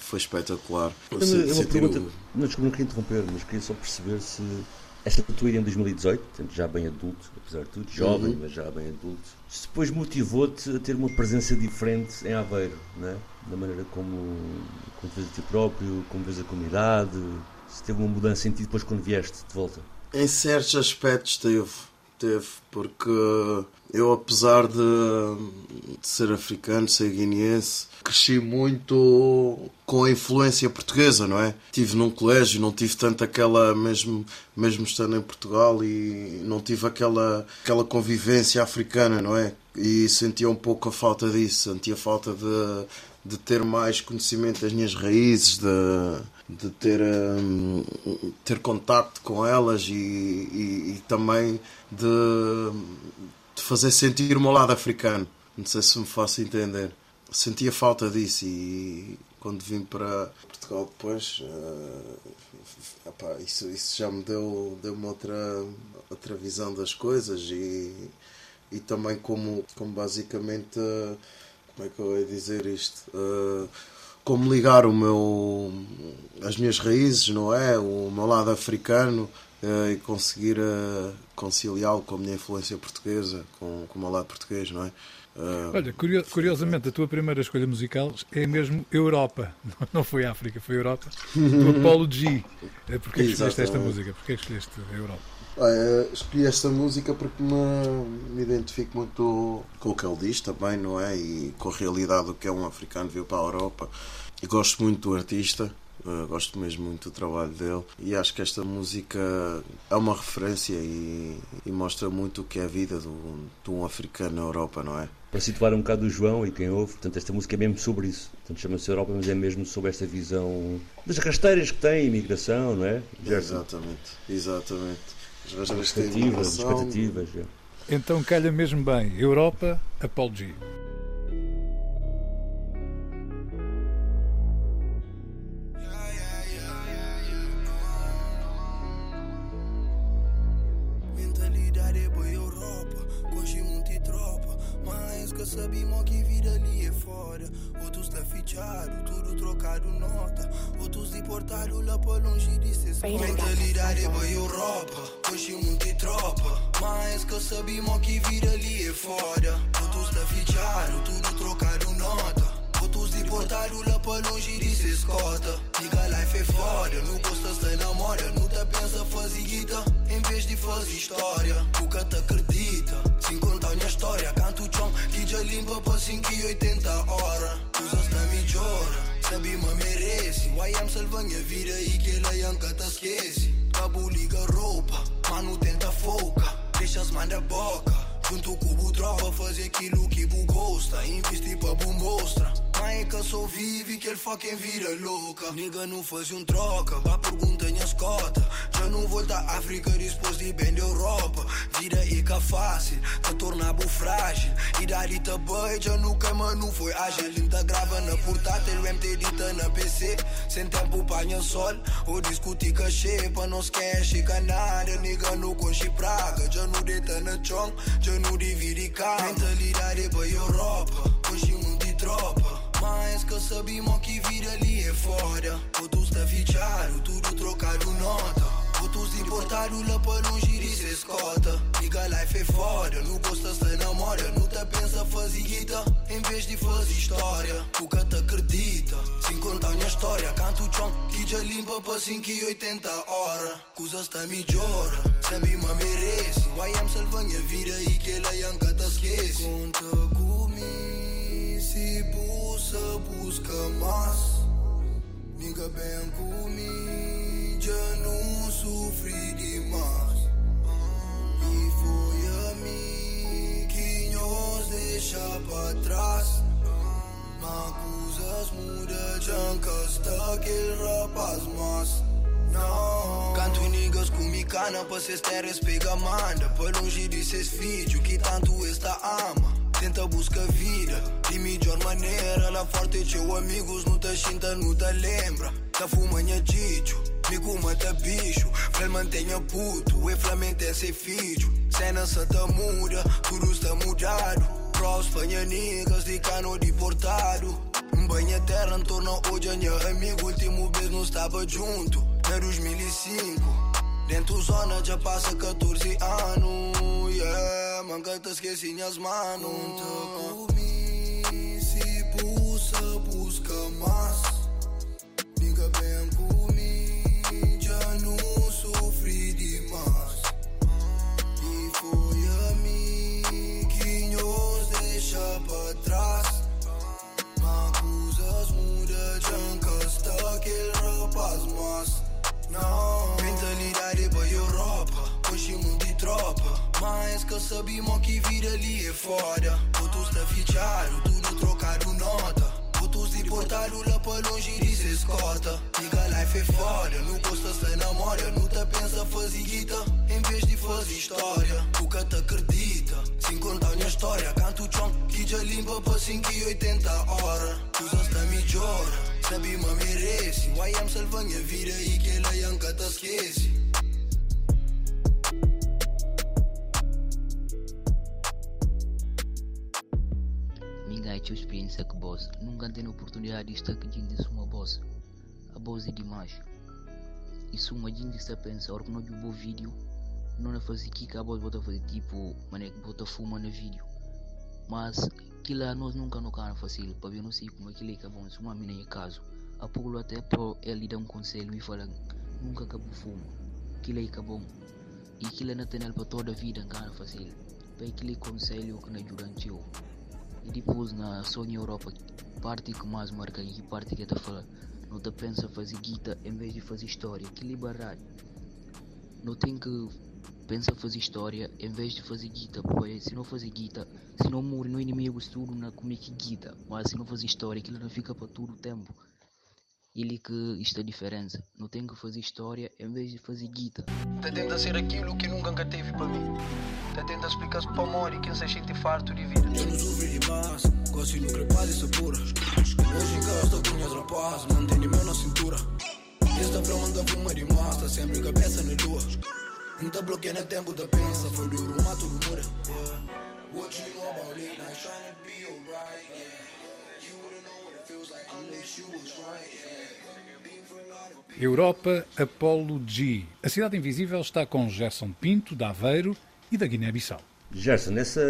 foi 0.09 0.19
espetacular. 0.19 0.93
Uma 1.13 1.65
pergunta, 1.67 2.01
o... 2.01 2.13
não, 2.35 2.47
desculpa, 2.47 2.63
não 2.63 2.71
queria 2.71 2.85
interromper, 2.85 3.25
mas 3.31 3.45
queria 3.45 3.61
só 3.61 3.75
perceber 3.75 4.21
se 4.21 4.43
esta 5.05 5.23
tua 5.23 5.49
ida 5.49 5.59
em 5.59 5.63
2018, 5.63 6.23
já 6.53 6.67
bem 6.67 6.87
adulto, 6.87 7.31
apesar 7.37 7.65
de 7.65 7.71
tudo, 7.71 7.91
jovem, 7.91 8.33
uhum. 8.33 8.39
mas 8.43 8.53
já 8.53 8.71
bem 8.71 8.89
adulto, 8.89 9.21
se 9.49 9.67
depois 9.67 9.91
motivou-te 9.91 10.77
a 10.77 10.79
ter 10.79 10.97
uma 10.97 11.09
presença 11.09 11.55
diferente 11.55 12.27
em 12.27 12.33
Aveiro, 12.33 12.77
né? 12.97 13.17
da 13.47 13.57
maneira 13.57 13.85
como, 13.91 14.37
como 15.01 15.13
vês 15.15 15.29
a 15.29 15.31
ti 15.31 15.43
próprio, 15.43 16.05
como 16.11 16.25
vês 16.25 16.41
a 16.41 16.45
comunidade, 16.45 17.19
se 17.69 17.83
teve 17.83 18.03
uma 18.03 18.09
mudança 18.09 18.49
em 18.49 18.51
ti 18.51 18.63
depois 18.63 18.83
quando 18.83 19.03
vieste 19.03 19.39
de 19.47 19.55
volta? 19.55 19.81
Em 20.13 20.27
certos 20.27 20.75
aspectos 20.75 21.37
teve 21.37 21.69
teve, 22.19 22.47
porque 22.71 23.11
eu, 23.93 24.13
apesar 24.13 24.67
de, 24.67 24.75
de 24.75 26.07
ser 26.07 26.31
africano, 26.33 26.89
ser 26.89 27.11
guineense, 27.11 27.87
cresci 28.05 28.39
muito 28.39 29.71
com 29.87 30.05
a 30.05 30.11
influência 30.11 30.69
portuguesa, 30.69 31.27
não 31.27 31.39
é? 31.39 31.55
Tive 31.73 31.97
num 31.97 32.11
colégio, 32.11 32.61
não 32.61 32.73
tive 32.73 32.97
tanto 32.97 33.25
aquela, 33.25 33.75
mesmo, 33.75 34.25
mesmo 34.57 34.85
estando 34.85 35.17
em 35.17 35.23
Portugal, 35.23 35.83
e 35.83 36.41
não 36.45 36.61
tive 36.61 36.87
aquela, 36.87 37.47
aquela 37.63 37.85
convivência 37.85 38.63
africana, 38.63 39.23
não 39.23 39.37
é? 39.37 39.55
E 39.75 40.09
sentia 40.09 40.51
um 40.51 40.55
pouco 40.55 40.89
a 40.89 40.93
falta 40.93 41.29
disso, 41.31 41.73
sentia 41.73 41.97
falta 41.97 42.33
de, 42.33 42.87
de 43.25 43.39
ter 43.39 43.65
mais 43.65 44.01
conhecimento 44.01 44.61
das 44.61 44.73
minhas 44.73 44.95
raízes, 44.95 45.59
de 45.59 45.67
de 46.49 46.71
ter, 46.71 47.01
um, 47.03 47.85
ter 48.45 48.59
contacto 48.61 49.21
com 49.21 49.45
elas 49.45 49.83
e, 49.83 49.93
e, 49.93 50.95
e 50.97 51.03
também 51.07 51.61
de, 51.93 52.07
de, 53.55 53.63
fazer 53.63 53.91
sentir 53.91 54.37
o 54.37 54.41
meu 54.41 54.51
lado 54.51 54.73
africano. 54.73 55.29
Não 55.57 55.67
sei 55.67 55.83
se 55.83 55.99
me 55.99 56.07
faço 56.07 56.41
entender. 56.41 56.91
Sentia 57.31 57.71
falta 57.71 58.09
disso 58.09 58.47
e 58.47 59.19
quando 59.41 59.63
vim 59.63 59.85
para 59.85 60.33
Portugal 60.47 60.87
depois, 60.87 61.43
uh, 61.43 62.19
isso, 63.45 63.69
isso 63.69 63.97
já 63.97 64.11
me 64.11 64.23
deu, 64.23 64.79
deu 64.83 64.95
uma 64.95 65.09
outra, 65.09 65.67
outra 66.09 66.35
visão 66.35 66.73
das 66.73 66.95
coisas 66.95 67.43
e, 67.51 67.93
e 68.73 68.81
também 68.81 69.19
como, 69.19 69.65
como 69.75 69.93
basicamente, 69.93 70.81
como 71.75 71.87
é 71.87 71.91
que 71.91 71.99
eu 71.99 72.19
ia 72.19 72.25
dizer 72.25 72.65
isto? 72.65 73.03
Uh, 73.15 73.69
como 74.29 74.53
ligar 74.53 74.85
o 74.85 74.93
meu, 74.93 75.73
as 76.43 76.59
minhas 76.59 76.79
raízes, 76.79 77.31
não 77.31 77.55
é? 77.55 77.79
O 77.79 78.11
meu 78.15 78.27
lado 78.27 78.51
africano 78.51 79.23
uh, 79.63 79.91
e 79.91 79.97
conseguir 79.97 80.59
uh, 80.59 81.15
conciliá-lo 81.35 82.03
com 82.03 82.17
a 82.17 82.19
minha 82.19 82.35
influência 82.35 82.77
portuguesa, 82.77 83.43
com, 83.59 83.87
com 83.89 83.99
o 83.99 84.03
meu 84.03 84.11
lado 84.11 84.27
português, 84.27 84.71
não 84.71 84.85
é? 84.85 84.89
Uh, 85.35 85.73
Olha, 85.73 85.95
curiosamente, 86.31 86.91
a 86.91 86.93
tua 86.93 87.09
primeira 87.09 87.41
escolha 87.41 87.67
musical 87.67 88.13
é 88.31 88.47
mesmo 88.47 88.85
Europa, 88.93 89.51
não 89.95 90.05
foi 90.05 90.27
África, 90.27 90.61
foi 90.61 90.77
Europa, 90.77 91.09
do 91.35 91.79
Apollo 91.79 92.07
G. 92.13 92.45
Porquê 93.03 93.25
que 93.25 93.31
escolheste 93.31 93.63
esta 93.63 93.79
música? 93.79 94.13
Porquê 94.13 94.37
que 94.37 94.43
escolheste 94.43 94.73
a 94.93 94.95
Europa? 94.95 95.38
Ah, 95.61 96.07
escolhi 96.13 96.47
esta 96.47 96.69
música 96.69 97.13
porque 97.13 97.43
me, 97.43 97.53
me, 98.31 98.43
identifico 98.43 98.97
muito 98.97 99.65
com 99.81 99.91
o 99.91 99.95
que 99.95 100.07
ele 100.07 100.17
diz 100.17 100.41
também, 100.41 100.77
não 100.77 101.01
é? 101.01 101.17
E 101.17 101.53
com 101.59 101.69
a 101.69 101.73
realidade 101.73 102.27
do 102.27 102.35
que 102.35 102.47
é 102.47 102.53
um 102.53 102.65
africano 102.65 103.11
vir 103.11 103.25
para 103.25 103.39
a 103.39 103.43
Europa. 103.43 103.91
E 104.41 104.47
gosto 104.47 104.81
muito 104.85 105.11
do 105.11 105.17
artista, 105.17 105.73
uh, 106.07 106.29
gosto 106.29 106.61
mesmo 106.61 106.85
muito 106.85 107.11
do 107.11 107.13
trabalho 107.13 107.51
dele. 107.51 107.83
E 107.99 108.15
acho 108.15 108.33
que 108.35 108.41
esta 108.41 108.63
música 108.63 109.19
é 109.91 109.97
uma 109.97 110.15
referência 110.15 110.75
e, 110.75 111.37
e 111.67 111.73
mostra 111.73 112.09
muito 112.09 112.43
o 112.43 112.45
que 112.45 112.61
é 112.61 112.65
a 112.65 112.69
vida 112.69 113.01
do, 113.01 113.49
de 113.65 113.71
um 113.71 113.85
africano 113.85 114.37
na 114.37 114.43
Europa, 114.43 114.85
não 114.85 114.97
é? 114.97 115.09
Para 115.29 115.41
situar 115.41 115.75
um 115.75 115.79
bocado 115.79 116.07
o 116.07 116.11
João 116.11 116.47
e 116.47 116.53
quem 116.53 116.71
ouve, 116.71 116.93
portanto, 116.93 117.17
esta 117.17 117.33
música 117.33 117.57
é 117.57 117.59
mesmo 117.59 117.79
sobre 117.79 118.07
isso. 118.07 118.31
Portanto, 118.31 118.61
chama-se 118.61 118.89
Europa, 118.89 119.13
mas 119.15 119.29
é 119.29 119.35
mesmo 119.35 119.67
sobre 119.67 119.91
esta 119.91 120.07
visão 120.07 120.81
das 121.05 121.19
rasteiras 121.19 121.73
que 121.73 121.79
tem, 121.79 122.07
imigração, 122.07 122.77
não 122.77 122.87
é? 122.87 123.03
Exatamente, 123.27 124.17
exatamente 124.31 125.18
as 125.55 125.71
expectativas, 125.71 126.59
expectativas. 126.59 127.29
Então 127.89 128.23
calha 128.23 128.53
mesmo 128.53 128.83
bem. 128.83 129.19
Europa, 129.19 129.81
Apology. 130.01 130.55
Sabemos 145.47 146.05
que 146.05 146.23
vida 146.25 146.53
ali 146.53 146.87
é 146.87 146.93
fora. 146.93 147.45
Outros 147.85 148.09
está 148.09 148.25
fichado, 148.25 148.91
tudo 149.05 149.37
trocado 149.37 149.89
nota. 149.91 150.51
Outros 150.81 151.11
deportados 151.11 151.85
lá 151.87 151.99
para 151.99 152.29
longe 152.29 152.59
de 152.59 152.75
ser 152.75 152.95
Mentalidade 153.03 154.05
é 154.05 154.09
para 154.09 154.31
Europa, 154.31 155.31
hoje 155.33 155.53
muito 155.55 155.97
tropa. 155.97 156.63
Mas 156.81 157.25
que 157.25 157.41
sabemos 157.41 157.99
que 158.01 158.19
vida 158.21 158.51
ali 158.51 158.89
é 158.89 158.93
fora. 158.93 159.61
Outros 159.83 160.09
está 160.09 160.27
fichado, 160.27 161.01
tudo 161.05 161.35
trocado 161.37 161.93
nota. 161.93 162.59
Outros 162.83 163.11
deportados 163.11 163.87
lá 163.87 163.99
para 163.99 164.29
longe 164.31 164.59
de 164.59 164.75
ser 164.75 164.89
escota. 164.89 165.61
Diga 165.81 166.09
life 166.09 166.39
é 166.39 166.45
foda, 166.45 167.03
não 167.03 167.19
gosta 167.19 167.55
se 167.55 167.77
namora. 167.77 168.33
Não 168.33 168.49
tá 168.49 168.65
pensa 168.67 169.05
fazer 169.05 169.43
guita, 169.43 169.85
em 170.11 170.21
vez 170.23 170.47
de 170.47 170.57
fazer 170.57 170.91
história. 170.93 171.55
Nunca 171.81 172.05
te 172.05 172.17
acredita, 172.17 172.48
180 176.49 176.87
ora. 177.07 177.53
Tu 177.71 177.83
să 177.89 177.99
stai 178.09 178.27
mijora 178.35 179.01
Să 179.29 179.39
bi 179.41 179.53
mă 179.63 179.73
meresi 179.83 180.51
Wai 180.57 180.71
am 180.81 180.89
să-l 180.89 181.07
vă 181.11 181.21
vire 181.49 181.77
I 181.93 181.97
chela 182.05 182.33
i-am 182.41 182.57
cataschesi 182.57 183.51
roupa, 183.73 184.45
ropa 184.57 185.03
Manu 185.31 185.57
tenta 185.57 185.91
foca 186.03 186.49
deixa 186.79 187.01
Deixas 187.01 187.11
manda 187.11 187.39
boca. 187.39 187.97
Junto 188.29 188.51
com 188.63 188.77
o 188.87 188.91
tropa 188.91 189.31
Fazer 189.39 189.71
aquilo 189.71 190.09
que 190.09 190.27
bugosta 190.27 190.99
Investi 191.17 191.57
pra 191.57 191.73
bom 191.81 191.93
mostrar 191.93 192.68
Mãe 192.81 193.05
que 193.07 193.23
só 193.23 193.45
vive 193.47 193.97
que 193.97 194.09
ele 194.09 194.17
fucking 194.17 194.57
vira 194.57 194.95
louca. 195.01 195.51
Nigga 195.53 195.87
não 195.87 196.03
faz 196.03 196.31
um 196.31 196.45
troca, 196.45 196.99
vá 197.01 197.19
pergunta 197.19 197.65
minhas 197.67 197.93
cotas. 197.95 198.45
Já 198.77 198.85
não 198.87 199.07
volta 199.09 199.35
à 199.35 199.59
África 199.59 199.91
depois 199.91 200.39
de 200.39 200.53
bem 200.53 200.73
da 200.75 200.83
Europa. 200.83 201.47
Vida 201.79 201.99
é 201.99 202.07
que 202.07 202.41
fácil, 202.41 202.99
te 203.23 203.35
torna 203.35 203.73
bu 203.73 203.89
frágil. 203.89 204.53
E 204.81 204.87
dali 204.87 205.19
te 205.19 205.31
já 205.81 205.97
nunca 205.97 206.33
mas 206.35 206.57
não 206.57 206.71
foi 206.73 206.93
ágil. 206.93 207.25
Ainda 207.25 207.63
grava 207.65 208.01
na 208.03 208.17
portátil, 208.19 208.81
o 208.81 208.83
MT 208.83 209.17
dita 209.17 209.53
na 209.55 209.71
PC 209.71 210.17
Sem 210.49 210.67
tempo 210.67 211.05
panha 211.05 211.41
sol, 211.41 211.75
ou 212.07 212.21
discutir 212.21 212.73
cachê 212.73 213.29
Pra 213.31 213.47
não 213.47 213.61
esquece 213.61 214.23
nada, 214.45 214.97
nigga 214.99 215.35
não 215.37 215.55
conche 215.55 215.91
praga. 215.91 216.51
Já 216.51 216.67
não 216.67 216.83
deita 216.83 217.21
na 217.21 217.43
chão, 217.43 217.73
já 218.01 218.13
não 218.21 218.37
divide 218.37 218.89
cama. 218.91 219.23
Mentalidade 219.23 220.05
é 220.05 220.09
pra 220.09 220.27
Europa, 220.27 221.15
hoje 221.31 221.53
muito 221.53 221.87
de 221.87 221.95
tropa 221.95 222.58
mas 222.81 223.25
que 223.25 223.41
sabemos 223.41 223.99
que 224.01 224.21
vir 224.21 224.49
ali 224.49 224.85
é 224.85 224.95
fora 224.95 225.59
Outros 225.81 226.11
tá 226.11 226.27
fichado, 226.27 227.01
tudo 227.03 227.33
trocado 227.35 227.91
nota. 227.93 228.45
Outros 228.83 229.11
deportados 229.11 229.89
lá 229.89 229.99
para 230.01 230.21
de 230.41 230.77
ser 230.77 230.93
escota. 230.93 231.63
Liga 231.81 232.09
life 232.09 232.39
é 232.39 232.45
foda, 232.45 233.01
não 233.03 233.19
gosta 233.19 233.55
se 233.55 233.77
namora. 233.77 234.31
Não 234.33 234.47
te 234.49 234.65
pensa 234.67 235.05
fazer 235.05 235.43
guita, 235.43 235.85
em 236.11 236.21
vez 236.23 236.47
de 236.47 236.57
fazer 236.57 236.93
história. 236.93 237.65
Nunca 237.79 238.05
te 238.05 238.17
acredita, 238.17 238.97
sem 239.27 239.39
contar 239.39 239.71
minha 239.71 239.87
história. 239.87 240.33
Canto 240.33 240.65
o 240.65 240.73
chão, 240.73 240.93
que 241.11 241.27
já 241.27 241.39
limpa 241.39 241.81
para 241.81 242.01
5 242.01 242.29
e 242.31 242.45
80 242.47 242.89
horas 242.89 243.61
Coisas 243.77 244.09
tá 244.09 244.27
melhora, 244.27 245.03
sempre 245.29 245.57
me 245.57 245.75
merece. 245.75 246.41
YM 246.41 246.89
salva 246.93 247.23
minha 247.23 247.41
vida 247.43 247.81
e 247.83 247.99
que 247.99 248.11
ela 248.11 248.33
nunca 248.53 248.75
te 248.75 248.85
esquece. 248.85 249.43
Conta 249.45 249.85
comigo, 250.17 251.61
se 251.61 252.03
să 252.71 253.01
buscă 253.09 253.59
mas 253.81 254.21
Mică 255.39 255.71
bem 255.75 256.07
comigo 256.17 257.29
Já 257.67 257.87
não 258.05 258.51
sofri 258.61 259.35
demais 259.43 260.19
E 261.55 261.59
foi 261.79 262.21
a 262.45 262.49
mim 262.63 263.67
que 263.73 263.91
nos 264.15 264.65
deixa 264.77 265.27
pra 265.47 265.67
trás 265.85 266.29
Mas 267.43 267.71
coisas 267.83 268.49
mudam, 268.57 269.59
que 269.65 269.77
está 269.93 270.21
rapaz 270.85 271.43
mas 271.59 271.91
Não. 272.53 273.33
Canto 273.35 273.63
niggas 273.69 274.11
com 274.11 274.25
micana 274.37 274.85
pra 274.85 275.01
cês 275.01 275.21
terras 275.21 275.59
pega 275.59 275.95
manda. 275.97 276.49
Pra 276.57 276.81
longe 276.81 277.09
de 277.09 277.25
seus 277.25 277.49
filhos 277.49 278.03
que 278.07 278.19
tanto 278.19 278.67
esta 278.67 278.93
ama. 279.29 279.58
Tenta 279.81 280.05
busca 280.09 280.41
vida, 280.53 281.01
de 281.31 281.39
melhor 281.39 281.79
maneira. 281.85 282.51
Lá 282.51 282.67
forte 282.67 283.05
teu 283.05 283.37
amigos, 283.37 283.85
não 283.85 283.97
te 283.97 284.17
xinta, 284.17 284.55
não 284.57 284.75
te 284.75 284.93
lembra. 284.93 285.53
Tá 285.73 285.87
fumanha 285.87 286.41
dicho, 286.43 287.01
migo 287.31 287.57
mata 287.63 287.93
bicho. 287.93 288.51
Flel 288.73 288.91
mantenha 288.91 289.41
puto, 289.41 290.11
e 290.11 290.17
flamengo 290.17 290.65
é 290.65 290.75
ser 290.75 290.93
filho. 290.93 291.53
Cena 291.71 292.05
santa 292.07 292.45
muda, 292.49 293.05
tudo 293.23 293.53
está 293.53 293.73
mudado. 293.77 294.45
Cross, 294.73 295.07
fanha 295.09 295.45
niggas, 295.45 296.05
de 296.05 296.19
cano 296.19 296.59
deportado. 296.59 297.57
Banho 298.09 298.37
eterno, 298.37 298.83
torna 298.83 299.13
hoje 299.31 299.49
a 299.49 299.89
amigo. 299.91 300.27
Último 300.27 300.73
vez 300.75 300.91
não 300.91 301.05
estava 301.05 301.47
junto, 301.47 302.05
na 302.29 302.39
2005. 302.39 303.43
Dentro 304.09 304.43
zona 304.43 304.85
já 304.85 304.99
passa 304.99 305.37
14 305.37 305.99
anos, 306.01 307.15
yeah. 307.15 307.68
Manca 307.89 308.21
te 308.21 308.29
esqueci 308.29 308.75
minhas 308.75 308.99
manos. 308.99 309.51
Conta 309.51 310.53
comigo, 310.53 311.65
se 311.65 312.05
pulsa, 312.19 312.99
busca 313.07 313.55
mais. 313.81 314.21
Nigga 315.41 315.71
bem 315.71 316.11
comigo, 316.11 317.63
já 317.63 317.95
não 318.03 318.19
sofri 318.53 319.33
demais. 319.33 320.21
E 321.43 321.71
foi 321.79 322.21
a 322.29 322.55
mim 322.57 323.67
que 323.69 324.09
nos 324.15 324.69
deixa 324.81 325.41
pra 325.47 325.75
trás. 325.83 326.43
Mas 327.41 327.81
coisas 327.81 328.51
mudam, 328.51 329.21
já 329.23 329.87
está 329.87 330.35
aquele 330.35 330.73
rapaz, 330.73 331.43
mas 331.57 332.08
Que 337.39 337.45
sabemos 337.45 338.01
que 338.01 338.19
vida 338.19 338.49
ali 338.49 338.85
é 338.85 338.93
foda. 338.93 339.57
Outros 339.81 340.09
tá 340.11 340.27
fichado, 340.27 341.01
tudo 341.03 341.37
trocado 341.37 341.93
nota. 341.93 342.53
Outros 342.83 343.11
deportado 343.11 343.79
lá 343.89 343.97
pra 344.01 344.29
longe 344.29 344.59
de 344.59 344.75
se 344.75 344.89
escota. 344.89 345.63
Diga 345.79 346.09
life 346.09 346.39
é 346.39 346.45
foda, 346.45 346.99
não 347.03 347.17
gosta 347.21 347.55
se 347.55 347.77
namora. 347.77 348.29
Não 348.33 348.49
te 348.49 348.67
pensa 348.67 349.07
fazer 349.07 349.43
guita, 349.45 349.77
em 350.09 350.21
vez 350.23 350.47
de 350.49 350.57
fazer 350.57 350.93
história. 350.93 351.65
O 351.81 351.89
que 351.89 352.05
te 352.07 352.17
acredita, 352.17 353.05
sem 353.21 353.39
contar 353.39 353.71
minha 353.77 353.87
história. 353.87 354.33
Canto 354.33 354.69
chão 354.77 354.91
que 355.07 355.25
já 355.25 355.39
limpa 355.39 355.81
pra 355.81 355.97
5 355.97 356.33
e 356.33 356.45
80 356.45 356.91
horas. 356.91 357.61
Usas 357.81 358.09
tá 358.09 358.19
melhor, 358.19 358.87
sabe 359.29 359.57
me 359.57 359.75
merece. 359.77 360.49
O 360.49 360.67
I 360.67 360.75
am 360.75 360.89
salva 360.89 361.23
minha 361.23 361.41
vida 361.43 361.71
e 361.83 361.99
que 362.01 362.11
ela 362.17 362.51
nunca 362.51 362.75
te 362.75 362.83
esquece. 362.83 363.58
Te 371.29 371.35
experiência 371.35 371.85
que 371.85 371.95
boss. 371.95 372.31
Nunca 372.41 372.71
tem 372.71 372.89
oportunidade 372.89 373.49
de 373.49 373.55
estar 373.55 373.75
aqui 373.75 373.87
dentro 374.01 374.31
uma 374.31 374.47
boss. 374.47 374.81
A 375.55 375.59
boss 375.59 375.87
é 375.87 375.93
demais. 375.93 376.41
Isso 377.53 377.75
uma 377.75 377.91
gente 377.91 378.17
está 378.17 378.33
a 378.33 378.37
pensar, 378.39 378.83
que 378.83 378.91
nós 378.91 379.05
vimos 379.05 379.29
o 379.29 379.33
vídeo, 379.33 379.71
não 380.39 380.55
é 380.55 380.61
fazer 380.61 380.89
que 380.89 381.07
a 381.19 381.23
boss 381.23 381.39
bota 381.39 381.61
fazer 381.61 381.81
tipo, 381.81 382.35
mané 382.51 382.71
que 382.71 382.79
bota 382.79 383.05
fuma 383.05 383.39
no 383.39 383.51
vídeo. 383.51 383.85
Mas 384.71 385.05
aquilo 385.39 385.67
lá 385.67 385.75
nós 385.75 385.95
nunca 385.95 386.19
não 386.19 386.31
cara 386.31 386.55
fácil, 386.55 386.95
para 386.95 387.11
ver 387.11 387.23
não 387.23 387.31
sei 387.31 387.51
como 387.51 387.69
é 387.69 387.75
que 387.75 388.07
é 388.07 388.09
bom, 388.09 388.27
se 388.31 388.41
uma 388.41 388.55
mina 388.55 388.81
é 388.81 388.87
caso. 388.87 389.21
A 389.61 389.69
pouco 389.69 389.99
até 389.99 390.23
para 390.23 390.41
ele 390.63 390.89
dar 390.89 390.97
um 390.97 391.05
conselho 391.05 391.55
e 391.55 391.61
falar, 391.61 391.91
nunca 392.41 392.65
acabou 392.65 392.91
fuma. 392.95 393.27
É 393.77 393.81
que 393.83 394.19
é 394.19 394.23
bom. 394.23 394.41
E 395.21 395.27
aquilo 395.27 395.51
é 395.51 395.55
na 395.55 395.67
tenel 395.67 395.93
para 395.93 396.07
toda 396.07 396.33
a 396.33 396.35
vida, 396.35 396.65
cara 396.65 396.91
fácil. 396.95 397.35
Para 397.77 397.87
aquele 397.87 398.17
conselho 398.17 398.79
que 398.79 398.89
não 398.89 398.99
ajuda 398.99 399.31
eu. 399.45 399.63
E 400.49 400.51
depois 400.51 400.95
na 400.95 401.23
Sony 401.25 401.57
Europa, 401.57 401.93
parte 402.41 402.73
que 402.73 402.87
mais 402.87 403.11
marca 403.11 403.43
e 403.43 403.63
parte 403.65 403.95
que 403.95 404.01
está 404.01 404.17
falar, 404.17 404.47
não 404.89 404.99
te 404.99 405.11
pensa 405.11 405.47
fazer 405.47 405.79
guita 405.79 406.17
em 406.25 406.33
vez 406.33 406.55
de 406.55 406.63
fazer 406.63 406.87
história, 406.87 407.29
que 407.29 407.45
liberar. 407.45 407.99
Não 409.23 409.35
tem 409.35 409.59
que 409.59 409.69
pensa 410.47 410.75
fazer 410.75 410.97
história 410.97 411.51
em 411.59 411.69
vez 411.69 411.93
de 411.93 412.03
fazer 412.03 412.31
guita, 412.31 412.63
pois 412.63 413.05
se 413.05 413.15
não 413.15 413.25
fazer 413.25 413.51
guita, 413.51 413.87
se 414.23 414.31
não 414.31 414.43
morre 414.43 414.71
no 414.71 414.81
inimigo 414.81 415.21
tudo 415.31 415.55
na 415.55 415.71
como 415.71 415.93
é 415.93 415.97
que 415.97 416.11
guita, 416.13 416.57
mas 416.67 416.89
se 416.89 416.97
não 416.97 417.05
fazer 417.05 417.27
história, 417.27 417.61
aquilo 417.61 417.79
não 417.79 417.91
fica 417.91 418.15
para 418.15 418.27
todo 418.29 418.55
o 418.55 418.57
tempo. 418.57 418.91
Ele 419.99 420.17
que 420.17 420.33
isto 420.61 420.79
é 420.79 420.85
diferença, 420.85 421.43
não 421.59 421.67
tem 421.67 421.85
que 421.85 421.97
fazer 421.97 422.21
história 422.21 422.71
em 422.79 422.87
vez 422.93 423.11
de 423.11 423.19
fazer 423.19 423.49
guita. 423.49 423.83
Tá 424.23 424.31
tenta 424.31 424.57
ser 424.57 424.77
aquilo 424.77 425.17
que 425.17 425.27
nunca 425.27 425.65
teve 425.65 425.91
para 425.91 426.07
mim. 426.07 426.35
Tá 426.95 427.03
tenta 427.03 427.27
explicar 427.27 427.67
para 427.75 427.83
amor 427.83 428.15
e 428.15 428.21
quem 428.21 428.33
se 428.33 428.47
sente 428.47 428.73
farto 428.75 429.13
de 429.13 429.27
vida. 429.27 429.49
Eu 429.57 429.67
não 429.67 429.77
sofri 429.77 430.21
demais, 430.21 430.63
gosto 430.93 431.21
no 431.21 431.27
crepado 431.27 431.69
e 431.69 431.75
sabura. 431.75 432.17
Hoje 432.17 433.17
em 433.17 433.21
casa 433.23 433.43
estou 433.43 433.61
com 433.61 433.75
minhas 433.75 433.93
rapazes, 433.93 434.47
mantém 434.55 434.79
meu 434.79 435.05
na 435.05 435.15
cintura. 435.15 435.57
Esta 436.41 436.63
pra 436.63 436.77
mandar 436.77 437.05
fuma 437.11 437.35
demais, 437.35 437.77
tá 437.79 437.89
sempre 437.89 438.23
cabeça 438.23 438.63
na 438.63 438.85
lua. 438.85 439.03
Não 439.83 439.91
tá 439.91 440.01
bloqueando 440.01 440.45
tempo 440.45 440.73
da 440.75 440.87
pensa, 440.87 441.29
foi 441.31 441.49
duro, 441.49 441.77
o 441.77 441.83
mato 441.83 442.07
do. 442.07 442.29
Yeah. 442.29 443.03
What 443.53 443.77
you 443.77 443.95
know 443.97 444.11
about 444.11 444.39
it, 444.39 444.59
now 444.59 444.67
trying 444.81 445.11
to 445.11 445.17
be 445.25 445.45
alright, 445.45 446.07
yeah. 446.15 446.48
Europa 451.41 452.05
Apollo 452.17 452.83
G. 452.87 453.25
A 453.43 453.49
Cidade 453.49 453.77
Invisível 453.77 454.21
está 454.21 454.45
com 454.45 454.69
Gerson 454.69 455.13
Pinto, 455.13 455.55
da 455.55 455.71
Aveiro 455.71 456.17
e 456.51 456.57
da 456.57 456.67
Guiné-Bissau. 456.67 457.21
Gerson, 457.53 457.93
nesse 457.93 458.21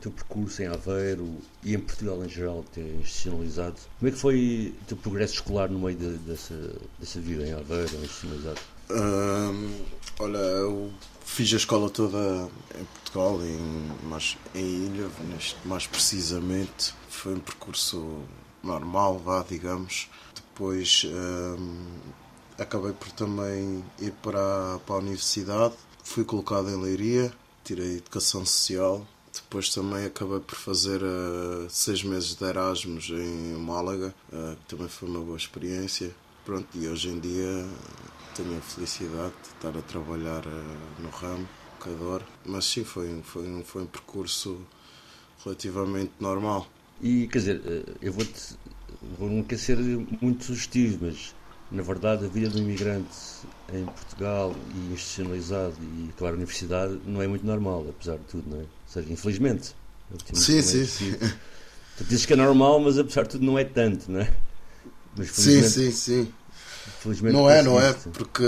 teu 0.00 0.10
percurso 0.10 0.62
em 0.62 0.66
Aveiro 0.66 1.36
e 1.62 1.74
em 1.74 1.78
Portugal 1.78 2.24
em 2.24 2.28
geral, 2.28 2.64
ter 2.72 2.86
institucionalizado, 3.00 3.76
como 3.98 4.08
é 4.08 4.12
que 4.12 4.18
foi 4.18 4.74
o 4.80 4.84
teu 4.86 4.96
progresso 4.96 5.34
escolar 5.34 5.68
no 5.68 5.78
meio 5.78 5.96
de, 5.96 6.18
dessa, 6.18 6.54
dessa 6.98 7.20
vida 7.20 7.46
em 7.46 7.52
Aveiro, 7.52 7.94
institucionalizado? 7.96 8.60
Hum, 8.90 9.84
olha, 10.20 10.38
eu 10.38 10.92
fiz 11.24 11.52
a 11.52 11.56
escola 11.56 11.90
toda 11.90 12.48
em 12.78 12.84
Portugal, 12.84 13.40
em, 13.44 14.08
mais, 14.08 14.38
em 14.54 14.86
Ilha, 14.86 15.10
mais 15.64 15.86
precisamente. 15.86 16.94
Foi 17.08 17.34
um 17.34 17.40
percurso 17.40 18.22
normal, 18.62 19.18
vá, 19.18 19.42
digamos. 19.42 20.08
Depois 20.34 21.06
hum, 21.06 21.86
acabei 22.58 22.92
por 22.92 23.10
também 23.12 23.84
ir 23.98 24.12
para, 24.22 24.78
para 24.86 24.94
a 24.96 24.98
universidade. 24.98 25.74
Fui 26.04 26.24
colocado 26.24 26.68
em 26.70 26.80
Leiria, 26.80 27.32
tirei 27.64 27.96
Educação 27.96 28.44
Social. 28.44 29.06
Depois 29.32 29.70
também 29.70 30.04
acabei 30.04 30.40
por 30.40 30.56
fazer 30.56 31.02
uh, 31.02 31.68
seis 31.70 32.02
meses 32.02 32.34
de 32.34 32.44
Erasmus 32.44 33.08
em 33.10 33.54
Málaga, 33.54 34.14
uh, 34.30 34.56
que 34.56 34.76
também 34.76 34.88
foi 34.88 35.08
uma 35.08 35.20
boa 35.20 35.38
experiência. 35.38 36.14
Pronto, 36.44 36.68
e 36.74 36.86
hoje 36.86 37.08
em 37.08 37.18
dia 37.18 37.66
tenho 38.34 38.58
a 38.58 38.60
felicidade 38.60 39.32
de 39.42 39.48
estar 39.48 39.78
a 39.78 39.82
trabalhar 39.82 40.44
uh, 40.46 41.02
no 41.02 41.08
ramo, 41.08 41.48
que 41.82 41.88
adoro. 41.88 42.26
Mas 42.44 42.66
sim, 42.66 42.84
foi, 42.84 43.22
foi, 43.22 43.62
foi 43.64 43.82
um 43.82 43.86
percurso 43.86 44.60
relativamente 45.44 46.12
normal. 46.20 46.66
E 47.02 47.26
quer 47.26 47.38
dizer, 47.38 47.62
eu 48.00 48.12
vou-te. 48.12 48.56
Vou 49.18 49.28
não 49.28 49.42
quer 49.42 49.58
ser 49.58 49.76
muito 50.20 50.44
sugestivo, 50.44 51.06
mas 51.06 51.34
na 51.70 51.82
verdade 51.82 52.24
a 52.24 52.28
vida 52.28 52.50
do 52.50 52.58
imigrante 52.58 53.08
em 53.72 53.84
Portugal 53.84 54.54
e 54.74 54.92
institucionalizado 54.92 55.74
e 55.80 56.10
claro 56.16 56.34
a 56.34 56.36
universidade 56.36 57.00
não 57.04 57.20
é 57.20 57.26
muito 57.26 57.44
normal, 57.44 57.86
apesar 57.88 58.18
de 58.18 58.24
tudo, 58.24 58.48
não 58.48 58.58
é? 58.58 58.60
Ou 58.60 58.68
seja, 58.86 59.12
infelizmente. 59.12 59.74
Sim, 60.32 60.62
sim, 60.62 60.86
sim. 60.86 61.16
Tu 61.96 62.04
dizes 62.04 62.26
que 62.26 62.34
é 62.34 62.36
normal, 62.36 62.80
mas 62.80 62.98
apesar 62.98 63.22
de 63.22 63.30
tudo 63.30 63.44
não 63.44 63.58
é 63.58 63.64
tanto, 63.64 64.10
não 64.10 64.20
é? 64.20 64.32
Mas, 65.16 65.30
sim, 65.30 65.62
sim, 65.62 65.90
sim. 65.90 66.32
Não 67.32 67.50
é, 67.50 67.62
não 67.62 67.80
é? 67.80 67.92
Porque 67.92 68.44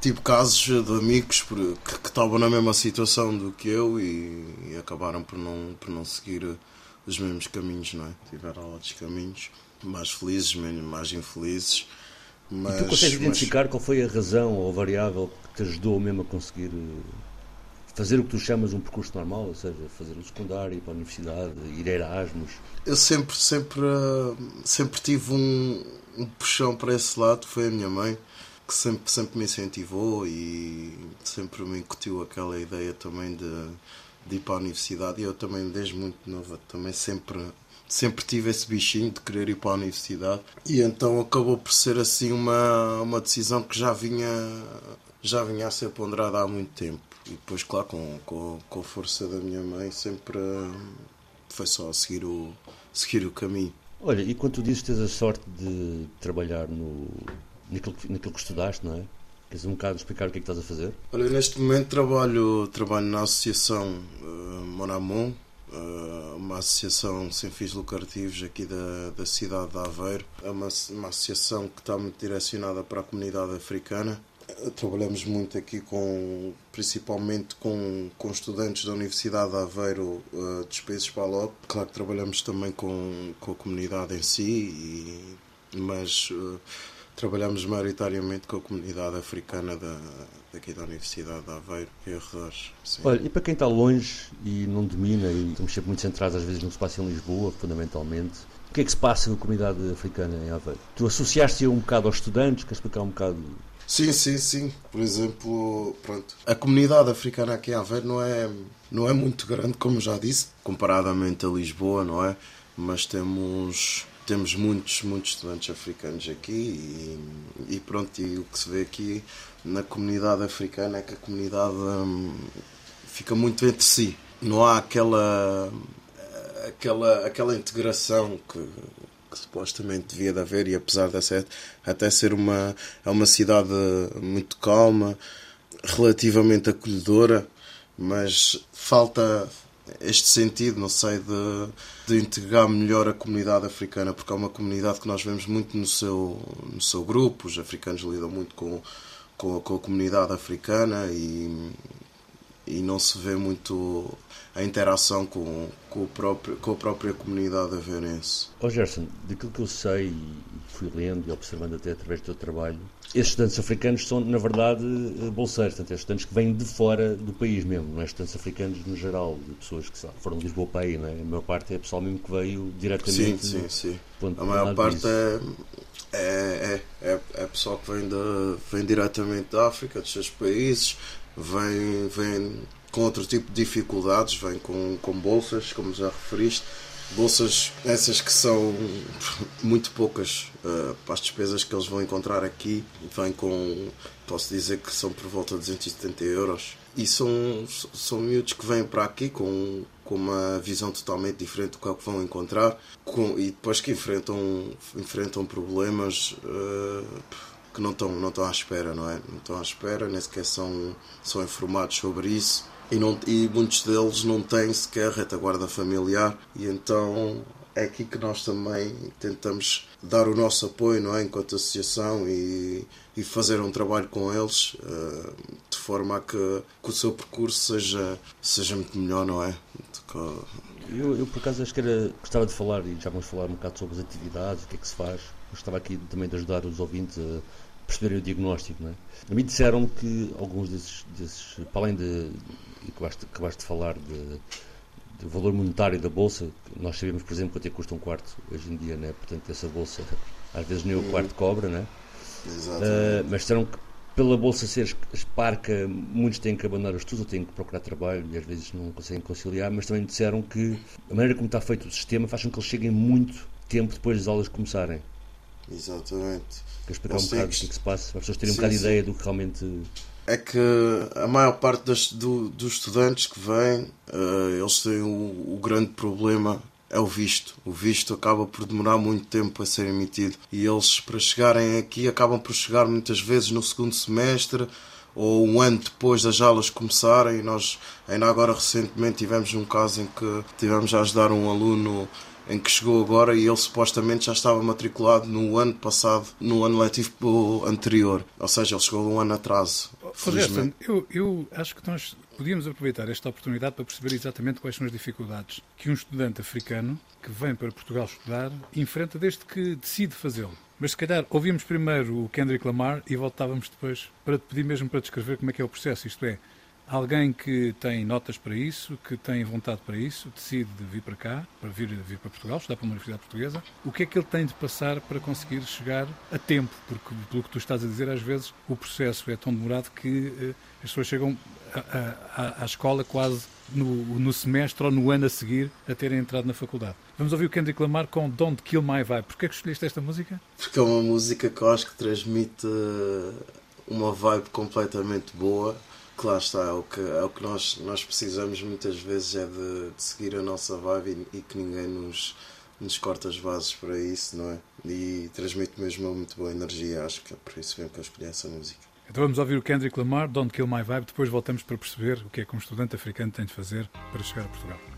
tive 0.00 0.20
casos 0.20 0.84
de 0.84 0.92
amigos 0.92 1.42
que, 1.42 1.54
que 1.84 2.08
estavam 2.08 2.38
na 2.38 2.48
mesma 2.48 2.72
situação 2.72 3.36
do 3.36 3.52
que 3.52 3.68
eu 3.68 3.98
e, 4.00 4.44
e, 4.70 4.76
acabaram 4.78 5.22
por 5.22 5.38
não, 5.38 5.74
por 5.78 5.90
não 5.90 6.04
seguir 6.04 6.56
os 7.08 7.18
mesmos 7.18 7.46
caminhos, 7.46 7.94
não 7.94 8.06
é? 8.06 8.10
Tiveram 8.28 8.72
outros 8.72 8.92
caminhos 8.92 9.50
mais 9.82 10.10
felizes, 10.10 10.54
mais 10.54 11.12
infelizes. 11.12 11.86
Mas, 12.50 12.74
e 12.74 12.78
tu 12.78 12.90
consegues 12.90 13.14
mas... 13.14 13.22
identificar 13.22 13.68
qual 13.68 13.80
foi 13.80 14.02
a 14.02 14.06
razão 14.06 14.52
ou 14.54 14.70
a 14.70 14.72
variável 14.72 15.30
que 15.42 15.56
te 15.56 15.62
ajudou 15.62 15.98
mesmo 15.98 16.22
a 16.22 16.24
conseguir 16.24 16.70
fazer 17.94 18.20
o 18.20 18.24
que 18.24 18.30
tu 18.30 18.38
chamas 18.38 18.72
um 18.72 18.80
percurso 18.80 19.12
normal, 19.14 19.46
ou 19.46 19.54
seja, 19.54 19.74
fazer 19.96 20.12
o 20.12 20.24
secundário, 20.24 20.76
ir 20.76 20.80
para 20.80 20.92
a 20.92 20.96
universidade, 20.96 21.52
ir 21.76 21.88
a 21.88 21.92
Erasmus? 21.92 22.52
Eu 22.86 22.94
sempre, 22.94 23.36
sempre, 23.36 23.86
sempre 24.64 25.00
tive 25.00 25.32
um, 25.32 25.84
um 26.16 26.26
puxão 26.26 26.76
para 26.76 26.94
esse 26.94 27.18
lado, 27.18 27.46
foi 27.46 27.68
a 27.68 27.70
minha 27.70 27.88
mãe 27.88 28.16
que 28.66 28.74
sempre, 28.74 29.10
sempre 29.10 29.38
me 29.38 29.44
incentivou 29.44 30.26
e 30.26 30.96
sempre 31.24 31.62
me 31.64 31.78
incutiu 31.78 32.22
aquela 32.22 32.58
ideia 32.60 32.92
também 32.92 33.34
de, 33.34 33.68
de 34.28 34.36
ir 34.36 34.40
para 34.40 34.54
a 34.54 34.58
universidade 34.58 35.20
e 35.20 35.24
eu 35.24 35.34
também 35.34 35.68
desde 35.70 35.94
muito 35.94 36.18
nova 36.26 36.58
também 36.68 36.92
sempre 36.92 37.40
sempre 37.88 38.24
tive 38.24 38.50
esse 38.50 38.66
bichinho 38.68 39.10
de 39.10 39.20
querer 39.20 39.48
ir 39.48 39.56
para 39.56 39.70
a 39.70 39.74
universidade 39.74 40.42
e 40.66 40.82
então 40.82 41.20
acabou 41.20 41.56
por 41.56 41.72
ser 41.72 41.98
assim 41.98 42.32
uma, 42.32 43.00
uma 43.00 43.20
decisão 43.20 43.62
que 43.62 43.78
já 43.78 43.92
vinha, 43.92 44.28
já 45.22 45.42
vinha 45.42 45.66
a 45.66 45.70
ser 45.70 45.88
ponderada 45.90 46.38
há 46.38 46.46
muito 46.46 46.70
tempo. 46.74 47.00
E 47.26 47.30
depois, 47.30 47.62
claro, 47.62 47.86
com, 47.86 48.18
com, 48.24 48.58
com 48.68 48.80
a 48.80 48.82
força 48.82 49.26
da 49.28 49.36
minha 49.36 49.60
mãe, 49.60 49.90
sempre 49.90 50.38
uh, 50.38 50.74
foi 51.48 51.66
só 51.66 51.92
seguir 51.92 52.24
o, 52.24 52.52
seguir 52.92 53.26
o 53.26 53.30
caminho. 53.30 53.72
Olha, 54.00 54.22
e 54.22 54.34
quando 54.34 54.54
tu 54.54 54.62
dizes 54.62 54.80
que 54.80 54.86
tens 54.88 55.00
a 55.00 55.08
sorte 55.08 55.42
de 55.58 56.06
trabalhar 56.20 56.68
no, 56.68 57.06
naquilo, 57.70 57.96
naquilo 58.08 58.32
que 58.32 58.40
estudaste, 58.40 58.86
não 58.86 58.94
é? 58.94 59.02
Queres 59.48 59.64
um 59.64 59.70
bocado 59.70 59.96
explicar 59.96 60.28
o 60.28 60.30
que 60.30 60.38
é 60.38 60.40
que 60.40 60.50
estás 60.50 60.58
a 60.58 60.62
fazer? 60.62 60.92
Olha, 61.10 61.28
neste 61.30 61.58
momento 61.58 61.88
trabalho, 61.88 62.66
trabalho 62.68 63.06
na 63.06 63.22
associação 63.22 63.98
uh, 64.20 64.26
Monamon, 64.66 65.32
uh, 65.72 66.36
uma 66.36 66.58
associação 66.58 67.32
sem 67.32 67.50
fins 67.50 67.72
lucrativos 67.72 68.42
aqui 68.42 68.66
da, 68.66 69.10
da 69.16 69.24
cidade 69.24 69.70
de 69.70 69.78
Aveiro. 69.78 70.26
É 70.42 70.50
uma, 70.50 70.68
uma 70.90 71.08
associação 71.08 71.66
que 71.66 71.80
está 71.80 71.96
muito 71.96 72.18
direcionada 72.20 72.84
para 72.84 73.00
a 73.00 73.02
comunidade 73.02 73.54
africana. 73.54 74.20
Uh, 74.50 74.70
trabalhamos 74.70 75.24
muito 75.24 75.56
aqui 75.56 75.80
com, 75.80 76.52
principalmente 76.70 77.56
com, 77.56 78.10
com 78.18 78.30
estudantes 78.30 78.84
da 78.84 78.92
Universidade 78.92 79.52
de 79.52 79.56
Aveiro 79.56 80.22
uh, 80.30 80.64
dos 80.66 80.80
países 80.80 81.08
PALOP. 81.08 81.54
Claro 81.66 81.88
que 81.88 81.94
trabalhamos 81.94 82.42
também 82.42 82.70
com, 82.70 83.32
com 83.40 83.52
a 83.52 83.54
comunidade 83.54 84.14
em 84.14 84.22
si, 84.22 84.42
e, 84.42 85.36
mas 85.74 86.30
trabalhamos 87.18 87.64
maioritariamente 87.64 88.46
com 88.46 88.58
a 88.58 88.60
comunidade 88.60 89.16
africana 89.16 89.76
da, 89.76 89.98
daqui 90.52 90.72
da 90.72 90.84
Universidade 90.84 91.42
de 91.42 91.50
Aveiro 91.50 91.88
e 92.06 92.14
arredores. 92.14 92.72
Sim. 92.84 93.02
Olha, 93.04 93.20
e 93.20 93.28
para 93.28 93.42
quem 93.42 93.54
está 93.54 93.66
longe 93.66 94.28
e 94.44 94.66
não 94.68 94.84
domina, 94.84 95.26
e 95.26 95.50
estamos 95.50 95.74
sempre 95.74 95.88
muito 95.88 96.00
centrados 96.00 96.36
às 96.36 96.44
vezes 96.44 96.62
no 96.62 96.68
que 96.68 96.74
se 96.74 96.78
passa 96.78 97.02
em 97.02 97.08
Lisboa, 97.08 97.50
fundamentalmente, 97.50 98.38
o 98.70 98.74
que 98.74 98.82
é 98.82 98.84
que 98.84 98.90
se 98.90 98.96
passa 98.96 99.30
na 99.30 99.36
comunidade 99.36 99.78
africana 99.90 100.36
em 100.44 100.50
Aveiro? 100.50 100.78
Tu 100.94 101.06
associaste-te 101.06 101.66
um 101.66 101.78
bocado 101.78 102.06
aos 102.06 102.16
estudantes, 102.16 102.62
queres 102.62 102.78
explicar 102.78 103.02
um 103.02 103.08
bocado? 103.08 103.36
Sim, 103.84 104.12
sim, 104.12 104.38
sim. 104.38 104.72
Por 104.92 105.00
exemplo, 105.00 105.96
pronto, 106.02 106.36
a 106.46 106.54
comunidade 106.54 107.10
africana 107.10 107.54
aqui 107.54 107.72
em 107.72 107.74
Aveiro 107.74 108.06
não 108.06 108.22
é, 108.22 108.48
não 108.92 109.08
é 109.08 109.12
muito 109.12 109.44
grande, 109.44 109.74
como 109.76 110.00
já 110.00 110.16
disse, 110.18 110.48
comparadamente 110.62 111.44
a 111.44 111.48
Lisboa, 111.48 112.04
não 112.04 112.24
é? 112.24 112.36
Mas 112.76 113.06
temos 113.06 114.06
temos 114.28 114.54
muitos, 114.54 115.02
muitos 115.04 115.30
estudantes 115.30 115.70
africanos 115.70 116.28
aqui 116.28 116.52
e, 116.52 117.76
e, 117.76 117.80
pronto, 117.80 118.20
e 118.20 118.36
o 118.36 118.44
que 118.44 118.58
se 118.58 118.68
vê 118.68 118.82
aqui 118.82 119.24
na 119.64 119.82
comunidade 119.82 120.42
africana 120.42 120.98
é 120.98 121.02
que 121.02 121.14
a 121.14 121.16
comunidade 121.16 121.74
hum, 121.74 122.36
fica 123.06 123.34
muito 123.34 123.64
entre 123.64 123.82
si. 123.82 124.14
Não 124.42 124.62
há 124.62 124.76
aquela, 124.76 125.72
aquela, 126.66 127.26
aquela 127.26 127.56
integração 127.56 128.38
que, 128.46 128.68
que 129.30 129.38
supostamente 129.38 130.14
devia 130.14 130.30
de 130.30 130.40
haver 130.40 130.68
e 130.68 130.74
apesar 130.74 131.08
dessa 131.08 131.46
até 131.86 132.10
ser 132.10 132.34
uma, 132.34 132.76
é 133.06 133.08
uma 133.08 133.24
cidade 133.24 133.70
muito 134.20 134.58
calma, 134.58 135.18
relativamente 135.82 136.68
acolhedora, 136.68 137.48
mas 137.96 138.62
falta 138.74 139.48
este 140.00 140.28
sentido, 140.28 140.80
não 140.80 140.88
sei, 140.88 141.18
de, 141.18 141.68
de 142.06 142.18
integrar 142.18 142.68
melhor 142.68 143.08
a 143.08 143.12
comunidade 143.12 143.66
africana, 143.66 144.12
porque 144.12 144.32
é 144.32 144.36
uma 144.36 144.48
comunidade 144.48 145.00
que 145.00 145.08
nós 145.08 145.22
vemos 145.22 145.46
muito 145.46 145.76
no 145.76 145.86
seu, 145.86 146.40
no 146.72 146.80
seu 146.80 147.04
grupo, 147.04 147.48
os 147.48 147.58
africanos 147.58 148.02
lidam 148.02 148.28
muito 148.28 148.54
com, 148.54 148.80
com, 149.36 149.60
com 149.60 149.76
a 149.76 149.78
comunidade 149.78 150.32
africana 150.32 151.06
e, 151.06 151.72
e 152.68 152.80
não 152.82 152.98
se 152.98 153.18
vê 153.18 153.34
muito 153.34 154.16
a 154.54 154.62
interação 154.62 155.24
com, 155.24 155.68
com, 155.88 156.04
o 156.04 156.06
próprio, 156.08 156.56
com 156.56 156.72
a 156.72 156.74
própria 156.74 157.12
comunidade 157.12 157.74
aveirense. 157.74 158.48
Ó 158.60 158.66
oh 158.66 158.70
Gerson, 158.70 159.06
daquilo 159.28 159.52
que 159.52 159.60
eu 159.60 159.66
sei 159.66 160.08
e 160.08 160.42
fui 160.68 160.90
lendo 160.94 161.28
e 161.28 161.32
observando 161.32 161.74
até 161.74 161.92
através 161.92 162.20
do 162.20 162.24
teu 162.26 162.34
trabalho, 162.34 162.78
estes 163.14 163.28
estudantes 163.30 163.58
africanos 163.58 164.06
são, 164.06 164.20
na 164.20 164.36
verdade, 164.36 164.84
bolseiros, 165.32 165.74
portanto, 165.74 165.92
é 165.92 165.94
estudantes 165.94 166.24
que 166.26 166.34
vêm 166.34 166.52
de 166.52 166.64
fora 166.64 167.16
do 167.16 167.32
país 167.32 167.64
mesmo, 167.64 167.88
não 167.94 168.02
é 168.02 168.04
estudantes 168.04 168.36
africanos 168.36 168.84
no 168.84 168.94
geral, 168.94 169.38
de 169.46 169.54
pessoas 169.54 169.88
que 169.88 169.98
foram 170.20 170.36
de 170.36 170.44
Lisboa 170.44 170.66
para 170.66 170.82
aí, 170.82 170.98
não 170.98 171.08
é? 171.08 171.12
A 171.12 171.24
maior 171.24 171.42
parte 171.42 171.72
é 171.72 171.78
pessoal 171.78 172.02
mesmo 172.02 172.18
que 172.18 172.30
veio 172.30 172.72
diretamente. 172.78 173.46
Sim, 173.46 173.68
sim, 173.68 173.98
sim. 174.20 174.34
A 174.36 174.44
maior 174.44 174.74
parte 174.74 175.06
é, 175.06 175.40
é, 176.12 176.82
é, 177.00 177.10
é, 177.10 177.20
é 177.34 177.46
pessoal 177.46 177.78
que 177.78 177.90
vem, 177.90 178.08
de, 178.08 178.56
vem 178.70 178.84
diretamente 178.84 179.52
da 179.52 179.68
África, 179.68 180.00
dos 180.00 180.12
seus 180.12 180.28
países, 180.28 180.98
vem, 181.38 182.08
vem 182.08 182.62
com 182.90 183.02
outro 183.02 183.24
tipo 183.24 183.50
de 183.52 183.64
dificuldades, 183.64 184.36
vem 184.36 184.58
com, 184.58 184.98
com 185.00 185.12
bolsas, 185.12 185.72
como 185.72 185.94
já 185.94 186.06
referiste, 186.06 186.64
bolsas 187.12 187.72
essas 187.84 188.20
que 188.20 188.32
são 188.32 188.74
muito 189.62 189.90
poucas 189.92 190.50
uh, 190.64 190.96
as 191.12 191.20
despesas 191.20 191.64
que 191.64 191.74
eles 191.74 191.86
vão 191.86 192.02
encontrar 192.02 192.44
aqui, 192.44 192.84
vem 193.16 193.32
com, 193.32 193.88
posso 194.26 194.52
dizer 194.52 194.78
que 194.78 194.92
são 194.92 195.10
por 195.10 195.26
volta 195.28 195.54
de 195.54 195.60
270 195.60 196.24
euros. 196.24 196.76
E 196.96 197.06
são, 197.06 197.28
são 197.94 198.18
miúdos 198.18 198.54
que 198.54 198.66
vêm 198.66 198.82
para 198.82 199.04
aqui 199.04 199.28
com, 199.28 199.84
com 200.04 200.16
uma 200.16 200.58
visão 200.58 200.90
totalmente 200.90 201.36
diferente 201.36 201.72
do 201.72 201.78
que, 201.78 201.88
é 201.88 201.94
que 201.94 202.04
vão 202.04 202.20
encontrar. 202.20 202.76
Com, 203.04 203.38
e 203.38 203.46
depois 203.46 203.80
que 203.80 203.92
enfrentam, 203.92 204.72
enfrentam 204.96 205.46
problemas 205.46 206.34
uh, 206.42 207.06
que 207.78 207.82
não 207.82 207.92
estão, 207.92 208.10
não 208.10 208.28
estão 208.28 208.44
à 208.44 208.50
espera, 208.50 208.92
não 208.92 209.08
é? 209.08 209.20
Não 209.28 209.38
estão 209.38 209.56
à 209.56 209.62
espera, 209.62 210.08
nem 210.08 210.20
sequer 210.20 210.44
são, 210.44 210.94
são 211.22 211.42
informados 211.42 211.96
sobre 211.96 212.28
isso 212.28 212.66
e, 212.90 212.96
não, 212.96 213.18
e 213.26 213.48
muitos 213.48 213.82
deles 213.82 214.24
não 214.24 214.42
têm 214.42 214.72
sequer 214.72 215.12
retaguarda 215.12 215.68
familiar 215.68 216.36
e 216.56 216.66
então 216.66 217.44
é 217.74 217.84
aqui 217.84 218.04
que 218.04 218.18
nós 218.18 218.44
também 218.44 218.92
tentamos 219.20 219.88
dar 220.02 220.26
o 220.26 220.34
nosso 220.34 220.66
apoio 220.66 221.00
não 221.00 221.14
é, 221.14 221.22
enquanto 221.22 221.54
associação 221.54 222.28
e, 222.28 222.84
e 223.16 223.22
fazer 223.22 223.60
um 223.60 223.70
trabalho 223.70 224.08
com 224.08 224.32
eles 224.34 224.74
uh, 224.74 225.34
de 225.70 225.76
forma 225.76 226.16
a 226.16 226.20
que, 226.20 226.62
que, 226.82 226.90
o 226.90 226.92
seu 226.92 227.12
percurso 227.12 227.74
seja, 227.74 228.18
seja 228.42 228.74
muito 228.74 228.98
melhor, 228.98 229.24
não 229.24 229.44
é? 229.44 229.56
Eu, 230.90 231.16
eu, 231.16 231.26
por 231.26 231.38
acaso 231.38 231.62
acho 231.62 231.72
que 231.72 231.80
era, 231.80 232.10
gostava 232.20 232.46
de 232.46 232.52
falar 232.52 232.84
e 232.86 232.96
já 232.98 233.10
vamos 233.10 233.26
falar 233.26 233.44
um 233.44 233.52
bocado 233.52 233.78
sobre 233.78 233.94
as 233.96 234.00
atividades, 234.00 234.64
o 234.64 234.68
que 234.68 234.74
é 234.74 234.78
que 234.78 234.88
se 234.88 234.94
faz. 234.94 235.20
Gostava 235.50 235.76
aqui 235.76 235.98
também 236.10 236.28
de 236.28 236.36
ajudar 236.36 236.64
os 236.64 236.80
ouvintes 236.80 237.18
a 237.18 237.40
perceberem 237.88 238.18
o 238.18 238.20
diagnóstico, 238.20 238.82
não 238.82 238.90
é? 238.90 238.94
A 239.30 239.34
mim 239.34 239.44
disseram 239.44 239.86
que 239.88 240.32
alguns 240.38 240.68
desses, 240.68 241.06
desses 241.16 241.56
para 241.72 241.82
além 241.82 241.96
de, 241.96 242.30
e 242.84 242.90
acabaste, 242.90 243.24
acabaste 243.24 243.60
de 243.60 243.66
falar 243.66 243.94
de, 243.94 244.38
do 245.20 245.28
valor 245.28 245.54
monetário 245.54 245.98
da 245.98 246.08
bolsa, 246.08 246.48
nós 246.78 246.98
sabemos, 246.98 247.22
por 247.22 247.32
exemplo, 247.32 247.54
quanto 247.54 247.66
é 247.66 247.70
que 247.70 247.76
custa 247.76 247.94
um 247.94 247.98
quarto 247.98 248.36
hoje 248.52 248.70
em 248.70 248.76
dia, 248.76 248.96
né? 248.96 249.12
portanto, 249.12 249.50
essa 249.50 249.66
bolsa 249.68 250.02
às 250.54 250.66
vezes 250.66 250.84
nem 250.84 250.94
o 250.94 251.00
uhum. 251.00 251.10
quarto 251.10 251.34
cobra, 251.34 251.68
né? 251.68 251.86
Uh, 252.46 253.26
mas 253.28 253.40
disseram 253.40 253.64
que 253.64 253.78
pela 254.14 254.36
bolsa 254.36 254.66
ser 254.66 254.94
esparca, 255.12 255.86
muitos 255.88 256.38
têm 256.38 256.56
que 256.56 256.66
abandonar 256.66 256.92
os 256.92 257.02
estudos 257.02 257.20
ou 257.24 257.30
têm 257.30 257.44
que 257.44 257.52
procurar 257.52 257.80
trabalho 257.80 258.26
e 258.32 258.36
às 258.36 258.44
vezes 258.44 258.72
não 258.72 258.90
conseguem 258.92 259.22
conciliar, 259.22 259.70
mas 259.70 259.86
também 259.86 260.04
disseram 260.04 260.42
que 260.42 260.78
a 261.10 261.14
maneira 261.14 261.34
como 261.34 261.46
está 261.46 261.60
feito 261.60 261.86
o 261.86 261.90
sistema 261.90 262.26
faz 262.28 262.42
com 262.42 262.50
que 262.50 262.58
eles 262.58 262.68
cheguem 262.68 262.90
muito 262.90 263.46
tempo 263.68 263.92
depois 263.92 264.18
das 264.18 264.28
aulas 264.28 264.48
começarem. 264.48 265.00
Exatamente. 265.72 266.68
Quer 266.86 266.92
explicar 266.92 267.16
um 267.18 267.22
bocado 267.22 267.44
o 267.44 267.48
que, 267.48 267.64
é 267.64 267.68
que 267.68 267.74
se 267.74 267.80
passa, 267.80 268.10
para 268.12 268.20
as 268.20 268.26
pessoas 268.26 268.36
terem 268.38 268.54
sim, 268.54 268.58
um 268.58 268.62
bocado 268.62 268.74
de 268.74 268.80
ideia 268.80 269.02
do 269.02 269.14
que 269.14 269.22
realmente 269.22 269.82
é 270.28 270.36
que 270.36 270.58
a 271.16 271.26
maior 271.26 271.52
parte 271.52 271.84
das, 271.86 272.12
do, 272.12 272.50
dos 272.50 272.74
estudantes 272.74 273.26
que 273.26 273.40
vêm, 273.40 273.90
uh, 274.12 274.60
eles 274.60 274.82
têm 274.82 275.00
o, 275.00 275.54
o, 275.54 275.58
grande 275.60 275.88
problema 275.88 276.62
é 276.90 277.00
o 277.00 277.06
visto. 277.06 277.54
O 277.64 277.72
visto 277.72 278.12
acaba 278.12 278.44
por 278.44 278.66
demorar 278.66 278.98
muito 278.98 279.26
tempo 279.26 279.62
a 279.62 279.66
ser 279.66 279.86
emitido 279.86 280.36
e 280.52 280.66
eles, 280.66 281.00
para 281.00 281.18
chegarem 281.18 281.78
aqui, 281.78 282.06
acabam 282.06 282.38
por 282.38 282.54
chegar 282.54 282.86
muitas 282.86 283.20
vezes 283.20 283.50
no 283.50 283.62
segundo 283.62 283.94
semestre 283.94 284.68
ou 285.14 285.46
um 285.46 285.62
ano 285.62 285.78
depois 285.78 286.22
das 286.22 286.42
aulas 286.42 286.68
começarem. 286.68 287.42
Nós, 287.42 287.78
ainda 288.06 288.26
agora 288.26 288.52
recentemente, 288.52 289.16
tivemos 289.16 289.54
um 289.54 289.64
caso 289.64 290.02
em 290.02 290.06
que 290.06 290.44
tivemos 290.58 290.92
a 290.92 291.00
ajudar 291.00 291.32
um 291.32 291.50
aluno 291.50 292.06
em 292.48 292.58
que 292.58 292.70
chegou 292.70 293.02
agora 293.02 293.34
e 293.34 293.46
ele 293.46 293.56
supostamente 293.56 294.26
já 294.26 294.32
estava 294.32 294.62
matriculado 294.62 295.26
no 295.26 295.58
ano 295.58 295.74
passado, 295.74 296.26
no 296.40 296.64
ano 296.64 296.78
letivo 296.78 297.64
anterior. 297.66 298.24
Ou 298.38 298.48
seja, 298.48 298.74
ele 298.74 298.82
chegou 298.82 299.06
um 299.12 299.20
ano 299.20 299.34
atrás. 299.34 299.90
Felizmente. 300.14 300.74
Eu, 300.80 301.06
eu 301.10 301.48
acho 301.52 301.76
que 301.76 301.86
nós 301.88 302.16
podíamos 302.36 302.66
aproveitar 302.66 303.08
esta 303.08 303.28
oportunidade 303.28 303.74
para 303.74 303.84
perceber 303.84 304.14
exatamente 304.14 304.60
quais 304.60 304.76
são 304.76 304.86
as 304.86 304.92
dificuldades 304.92 305.60
que 305.76 305.90
um 305.90 305.92
estudante 305.92 306.40
africano 306.40 306.98
que 307.22 307.30
vem 307.30 307.54
para 307.54 307.70
Portugal 307.72 308.04
estudar 308.04 308.52
enfrenta 308.74 309.18
desde 309.18 309.44
que 309.44 309.74
decide 309.74 310.14
fazê-lo. 310.14 310.56
Mas 310.78 310.92
se 310.92 310.96
calhar 310.96 311.26
ouvimos 311.28 311.64
primeiro 311.64 312.24
o 312.24 312.28
Kendrick 312.28 312.64
Lamar 312.64 313.02
e 313.08 313.16
voltávamos 313.16 313.68
depois 313.68 314.08
para 314.24 314.38
te 314.38 314.42
pedir 314.42 314.64
mesmo 314.64 314.88
para 314.88 315.00
descrever 315.00 315.36
como 315.36 315.50
é 315.50 315.52
que 315.52 315.60
é 315.60 315.64
o 315.64 315.68
processo, 315.68 316.06
isto 316.06 316.24
é, 316.24 316.38
Alguém 316.88 317.32
que 317.32 317.74
tem 317.78 318.04
notas 318.04 318.38
para 318.38 318.56
isso, 318.56 318.98
que 319.06 319.16
tem 319.16 319.44
vontade 319.44 319.80
para 319.84 319.96
isso, 319.96 320.32
decide 320.34 320.70
vir 320.90 321.02
para 321.02 321.16
cá, 321.16 321.46
para 321.60 321.68
vir, 321.68 321.88
vir 321.88 322.18
para 322.18 322.30
Portugal, 322.30 322.56
estudar 322.56 322.76
para 322.76 322.84
uma 322.84 322.92
universidade 322.92 323.20
portuguesa. 323.20 323.62
O 323.84 323.92
que 323.92 324.04
é 324.04 324.06
que 324.06 324.18
ele 324.18 324.26
tem 324.26 324.46
de 324.46 324.54
passar 324.54 325.00
para 325.00 325.20
conseguir 325.20 325.62
chegar 325.64 326.08
a 326.32 326.38
tempo? 326.38 326.74
Porque, 326.88 327.14
pelo 327.30 327.42
que 327.42 327.50
tu 327.50 327.58
estás 327.58 327.84
a 327.84 327.86
dizer, 327.86 328.08
às 328.08 328.22
vezes 328.22 328.54
o 328.66 328.74
processo 328.74 329.30
é 329.30 329.36
tão 329.36 329.52
demorado 329.52 329.90
que 329.90 330.32
eh, 330.40 330.54
as 330.82 330.90
pessoas 330.90 331.06
chegam 331.06 331.36
à, 332.36 332.64
escola 332.64 333.04
quase 333.04 333.46
no, 333.70 333.84
no 334.18 334.32
semestre 334.32 334.84
ou 334.84 334.90
no 334.90 335.10
ano 335.10 335.26
a 335.26 335.28
seguir 335.28 335.70
a 335.86 335.94
terem 335.94 336.18
entrado 336.18 336.46
na 336.46 336.54
faculdade. 336.54 336.94
Vamos 337.18 337.32
ouvir 337.32 337.46
o 337.46 337.50
Kendrick 337.50 337.80
Lamar 337.82 338.06
com 338.06 338.30
Don't 338.30 338.62
Kill 338.62 338.82
My 338.82 339.02
Vibe. 339.02 339.24
Porquê 339.24 339.48
que 339.48 339.54
escolheste 339.54 339.84
esta 339.84 340.00
música? 340.00 340.40
Porque 340.56 340.78
é 340.78 340.82
uma 340.82 341.02
música 341.02 341.50
que 341.50 341.60
eu 341.60 341.68
acho 341.68 341.86
que 341.86 341.94
transmite 341.96 342.66
uma 343.86 344.12
vibe 344.12 344.48
completamente 344.50 345.34
boa. 345.34 345.76
Que 346.18 346.26
lá 346.26 346.38
está, 346.38 346.64
é 346.64 346.72
o 346.72 346.82
que, 346.82 347.00
é 347.00 347.22
o 347.22 347.28
que 347.28 347.42
nós, 347.42 347.78
nós 347.82 348.04
precisamos 348.04 348.60
muitas 348.60 348.98
vezes 348.98 349.36
é 349.36 349.46
de, 349.46 349.90
de 349.96 350.02
seguir 350.02 350.34
a 350.34 350.42
nossa 350.42 350.76
vibe 350.76 351.28
e, 351.32 351.38
e, 351.38 351.42
que 351.42 351.56
ninguém 351.56 351.86
nos, 351.86 352.34
nos 352.80 352.98
corta 352.98 353.28
as 353.28 353.38
bases 353.38 353.72
para 353.72 353.96
isso, 353.96 354.36
não 354.36 354.50
é? 354.50 354.58
E 354.84 355.30
transmite 355.32 355.80
mesmo 355.80 356.08
uma 356.08 356.16
muito 356.16 356.36
boa 356.36 356.50
energia, 356.50 357.04
acho 357.04 357.22
que 357.22 357.34
é 357.34 357.36
por 357.36 357.56
isso 357.56 357.76
mesmo 357.78 357.92
que 357.92 358.00
eu 358.00 358.02
escolhi 358.02 358.26
essa 358.26 358.48
música. 358.48 358.80
Então 359.08 359.22
vamos 359.22 359.38
ouvir 359.38 359.56
o 359.56 359.62
Kendrick 359.62 359.96
Lamar, 359.96 360.28
Don't 360.28 360.52
Kill 360.52 360.66
My 360.66 360.82
Vibe, 360.82 361.06
depois 361.06 361.28
voltamos 361.28 361.62
para 361.62 361.78
perceber 361.78 362.18
o 362.26 362.30
que 362.30 362.40
é 362.40 362.44
que 362.44 362.54
um 362.54 362.58
estudante 362.58 362.96
africano 362.96 363.30
tem 363.30 363.46
de 363.46 363.54
fazer 363.54 363.88
para 364.10 364.22
chegar 364.22 364.44
a 364.44 364.48
Portugal. 364.48 364.97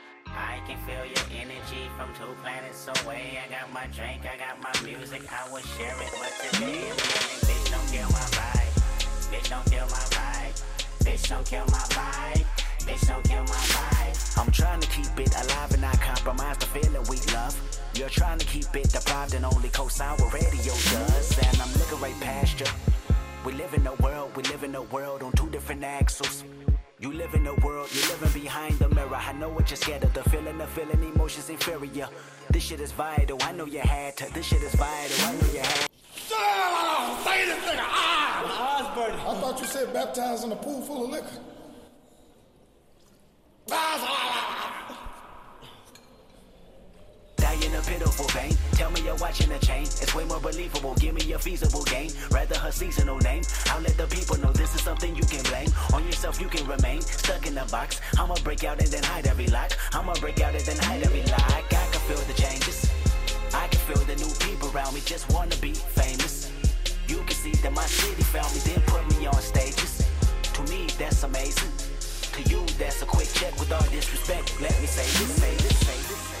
I 0.27 0.61
can 0.67 0.77
feel 0.85 1.05
your 1.05 1.41
energy 1.41 1.89
from 1.97 2.09
two 2.13 2.33
planets 2.41 2.87
away. 3.03 3.39
I 3.43 3.49
got 3.51 3.71
my 3.73 3.87
drink, 3.95 4.21
I 4.25 4.37
got 4.37 4.61
my 4.61 4.73
music, 4.85 5.21
I 5.31 5.49
will 5.51 5.61
share 5.77 5.95
it. 5.99 6.11
But 6.19 6.33
today 6.51 6.89
I'm 6.89 6.97
feeling, 6.97 7.41
bitch, 7.47 7.71
don't 7.71 7.87
kill 7.91 8.09
my 8.09 8.27
vibe. 8.37 8.71
Bitch, 9.31 9.49
don't 9.49 9.65
kill 9.71 9.85
my 9.87 10.05
vibe. 10.15 10.55
Bitch, 11.03 11.29
don't 11.29 11.45
kill 11.45 11.65
my 11.65 11.85
vibe. 11.95 12.45
Bitch, 12.85 13.07
don't 13.07 13.23
kill 13.23 13.43
my 13.43 13.63
vibe. 13.75 14.39
I'm 14.39 14.51
trying 14.51 14.79
to 14.79 14.87
keep 14.87 15.19
it 15.19 15.33
alive 15.35 15.71
and 15.71 15.81
not 15.81 15.99
compromise 16.01 16.57
the 16.57 16.65
feeling 16.67 17.03
we 17.09 17.17
love. 17.33 17.55
You're 17.95 18.09
trying 18.09 18.39
to 18.39 18.45
keep 18.45 18.73
it 18.75 18.89
deprived 18.89 19.33
and 19.33 19.45
only 19.45 19.69
co-sign 19.69 20.17
what 20.17 20.33
radio 20.33 20.73
does. 20.73 21.37
And 21.37 21.61
I'm 21.61 21.71
looking 21.73 21.99
right 21.99 22.19
past 22.21 22.59
you. 22.59 22.67
We 23.45 23.53
live 23.53 23.73
in 23.73 23.85
a 23.87 23.93
world, 23.95 24.35
we 24.35 24.43
live 24.43 24.63
in 24.63 24.75
a 24.75 24.83
world 24.83 25.23
on 25.23 25.31
two 25.33 25.49
different 25.49 25.83
axles. 25.83 26.43
You 27.01 27.11
live 27.11 27.33
in 27.33 27.47
a 27.47 27.55
world, 27.55 27.89
you're 27.91 28.07
living 28.09 28.43
behind 28.43 28.77
the 28.77 28.87
mirror. 28.89 29.15
I 29.15 29.33
know 29.33 29.49
what 29.49 29.71
you're 29.71 29.77
scared 29.77 30.03
of, 30.03 30.13
the 30.13 30.21
feeling, 30.29 30.59
the 30.59 30.67
feeling, 30.67 31.03
emotions 31.03 31.49
inferior. 31.49 32.07
This 32.51 32.61
shit 32.61 32.79
is 32.79 32.91
vital, 32.91 33.39
I 33.41 33.53
know 33.53 33.65
you 33.65 33.79
had 33.79 34.15
to. 34.17 34.31
This 34.35 34.45
shit 34.45 34.61
is 34.61 34.75
vital, 34.75 35.25
I 35.25 35.31
know 35.33 35.47
you 35.51 35.61
had 35.61 35.87
Say 37.25 37.45
this 37.45 37.57
nigga! 37.65 37.79
Ah! 37.81 38.43
My 38.45 38.51
eyes 38.85 38.95
burning. 38.95 39.19
I 39.19 39.41
thought 39.41 39.59
you 39.59 39.65
said 39.65 39.91
baptized 39.91 40.43
in 40.43 40.51
a 40.51 40.55
pool 40.55 40.81
full 40.81 41.05
of 41.05 41.09
liquor. 41.09 41.39
Die 47.37 47.65
in 47.65 47.73
a 47.73 47.80
pitiful 47.91 48.27
vein. 48.27 48.55
Tell 48.79 48.89
me 48.91 49.01
you're 49.01 49.17
watching 49.17 49.51
a 49.51 49.59
chain. 49.59 49.83
It's 49.83 50.15
way 50.15 50.23
more 50.23 50.39
believable. 50.39 50.95
Give 50.95 51.13
me 51.13 51.33
a 51.33 51.39
feasible 51.39 51.83
game. 51.83 52.09
Rather 52.31 52.57
her 52.57 52.71
seasonal 52.71 53.17
name. 53.17 53.43
I'll 53.67 53.81
let 53.81 53.97
the 53.97 54.07
people 54.07 54.37
know 54.37 54.51
this 54.53 54.73
is 54.73 54.81
something 54.81 55.13
you 55.13 55.23
can 55.23 55.43
blame. 55.51 55.69
On 55.93 56.03
yourself, 56.05 56.39
you 56.39 56.47
can 56.47 56.65
remain 56.67 57.01
stuck 57.01 57.45
in 57.45 57.55
the 57.55 57.65
box. 57.69 57.99
I'ma 58.17 58.35
break 58.43 58.63
out 58.63 58.79
and 58.79 58.87
then 58.87 59.03
hide 59.03 59.27
every 59.27 59.47
lock. 59.47 59.71
I'ma 59.91 60.13
break 60.21 60.39
out 60.39 60.55
and 60.55 60.63
then 60.63 60.77
hide 60.77 61.03
every 61.03 61.23
lock. 61.23 61.51
I 61.51 61.61
can 61.69 62.01
feel 62.07 62.23
the 62.31 62.37
changes. 62.41 62.89
I 63.53 63.67
can 63.67 63.81
feel 63.87 64.03
the 64.05 64.15
new 64.15 64.31
people 64.47 64.71
around 64.71 64.93
me 64.93 65.01
just 65.03 65.29
wanna 65.33 65.57
be 65.57 65.73
famous. 65.73 66.49
You 67.09 67.17
can 67.27 67.35
see 67.43 67.51
that 67.63 67.73
my 67.73 67.85
city 67.85 68.23
found 68.23 68.53
me, 68.55 68.59
then 68.69 68.81
put 68.87 69.03
me 69.11 69.27
on 69.27 69.41
stages. 69.41 70.07
To 70.53 70.61
me, 70.71 70.87
that's 70.97 71.23
amazing. 71.23 71.71
To 72.35 72.41
you, 72.49 72.63
that's 72.79 73.01
a 73.01 73.05
quick 73.05 73.27
check 73.33 73.53
with 73.59 73.71
all 73.73 73.87
disrespect. 73.91 74.61
Let 74.61 74.79
me 74.79 74.87
say 74.87 75.03
this, 75.19 75.31
say 75.43 75.55
this, 75.57 75.77
say 75.87 75.99
this. 76.07 76.40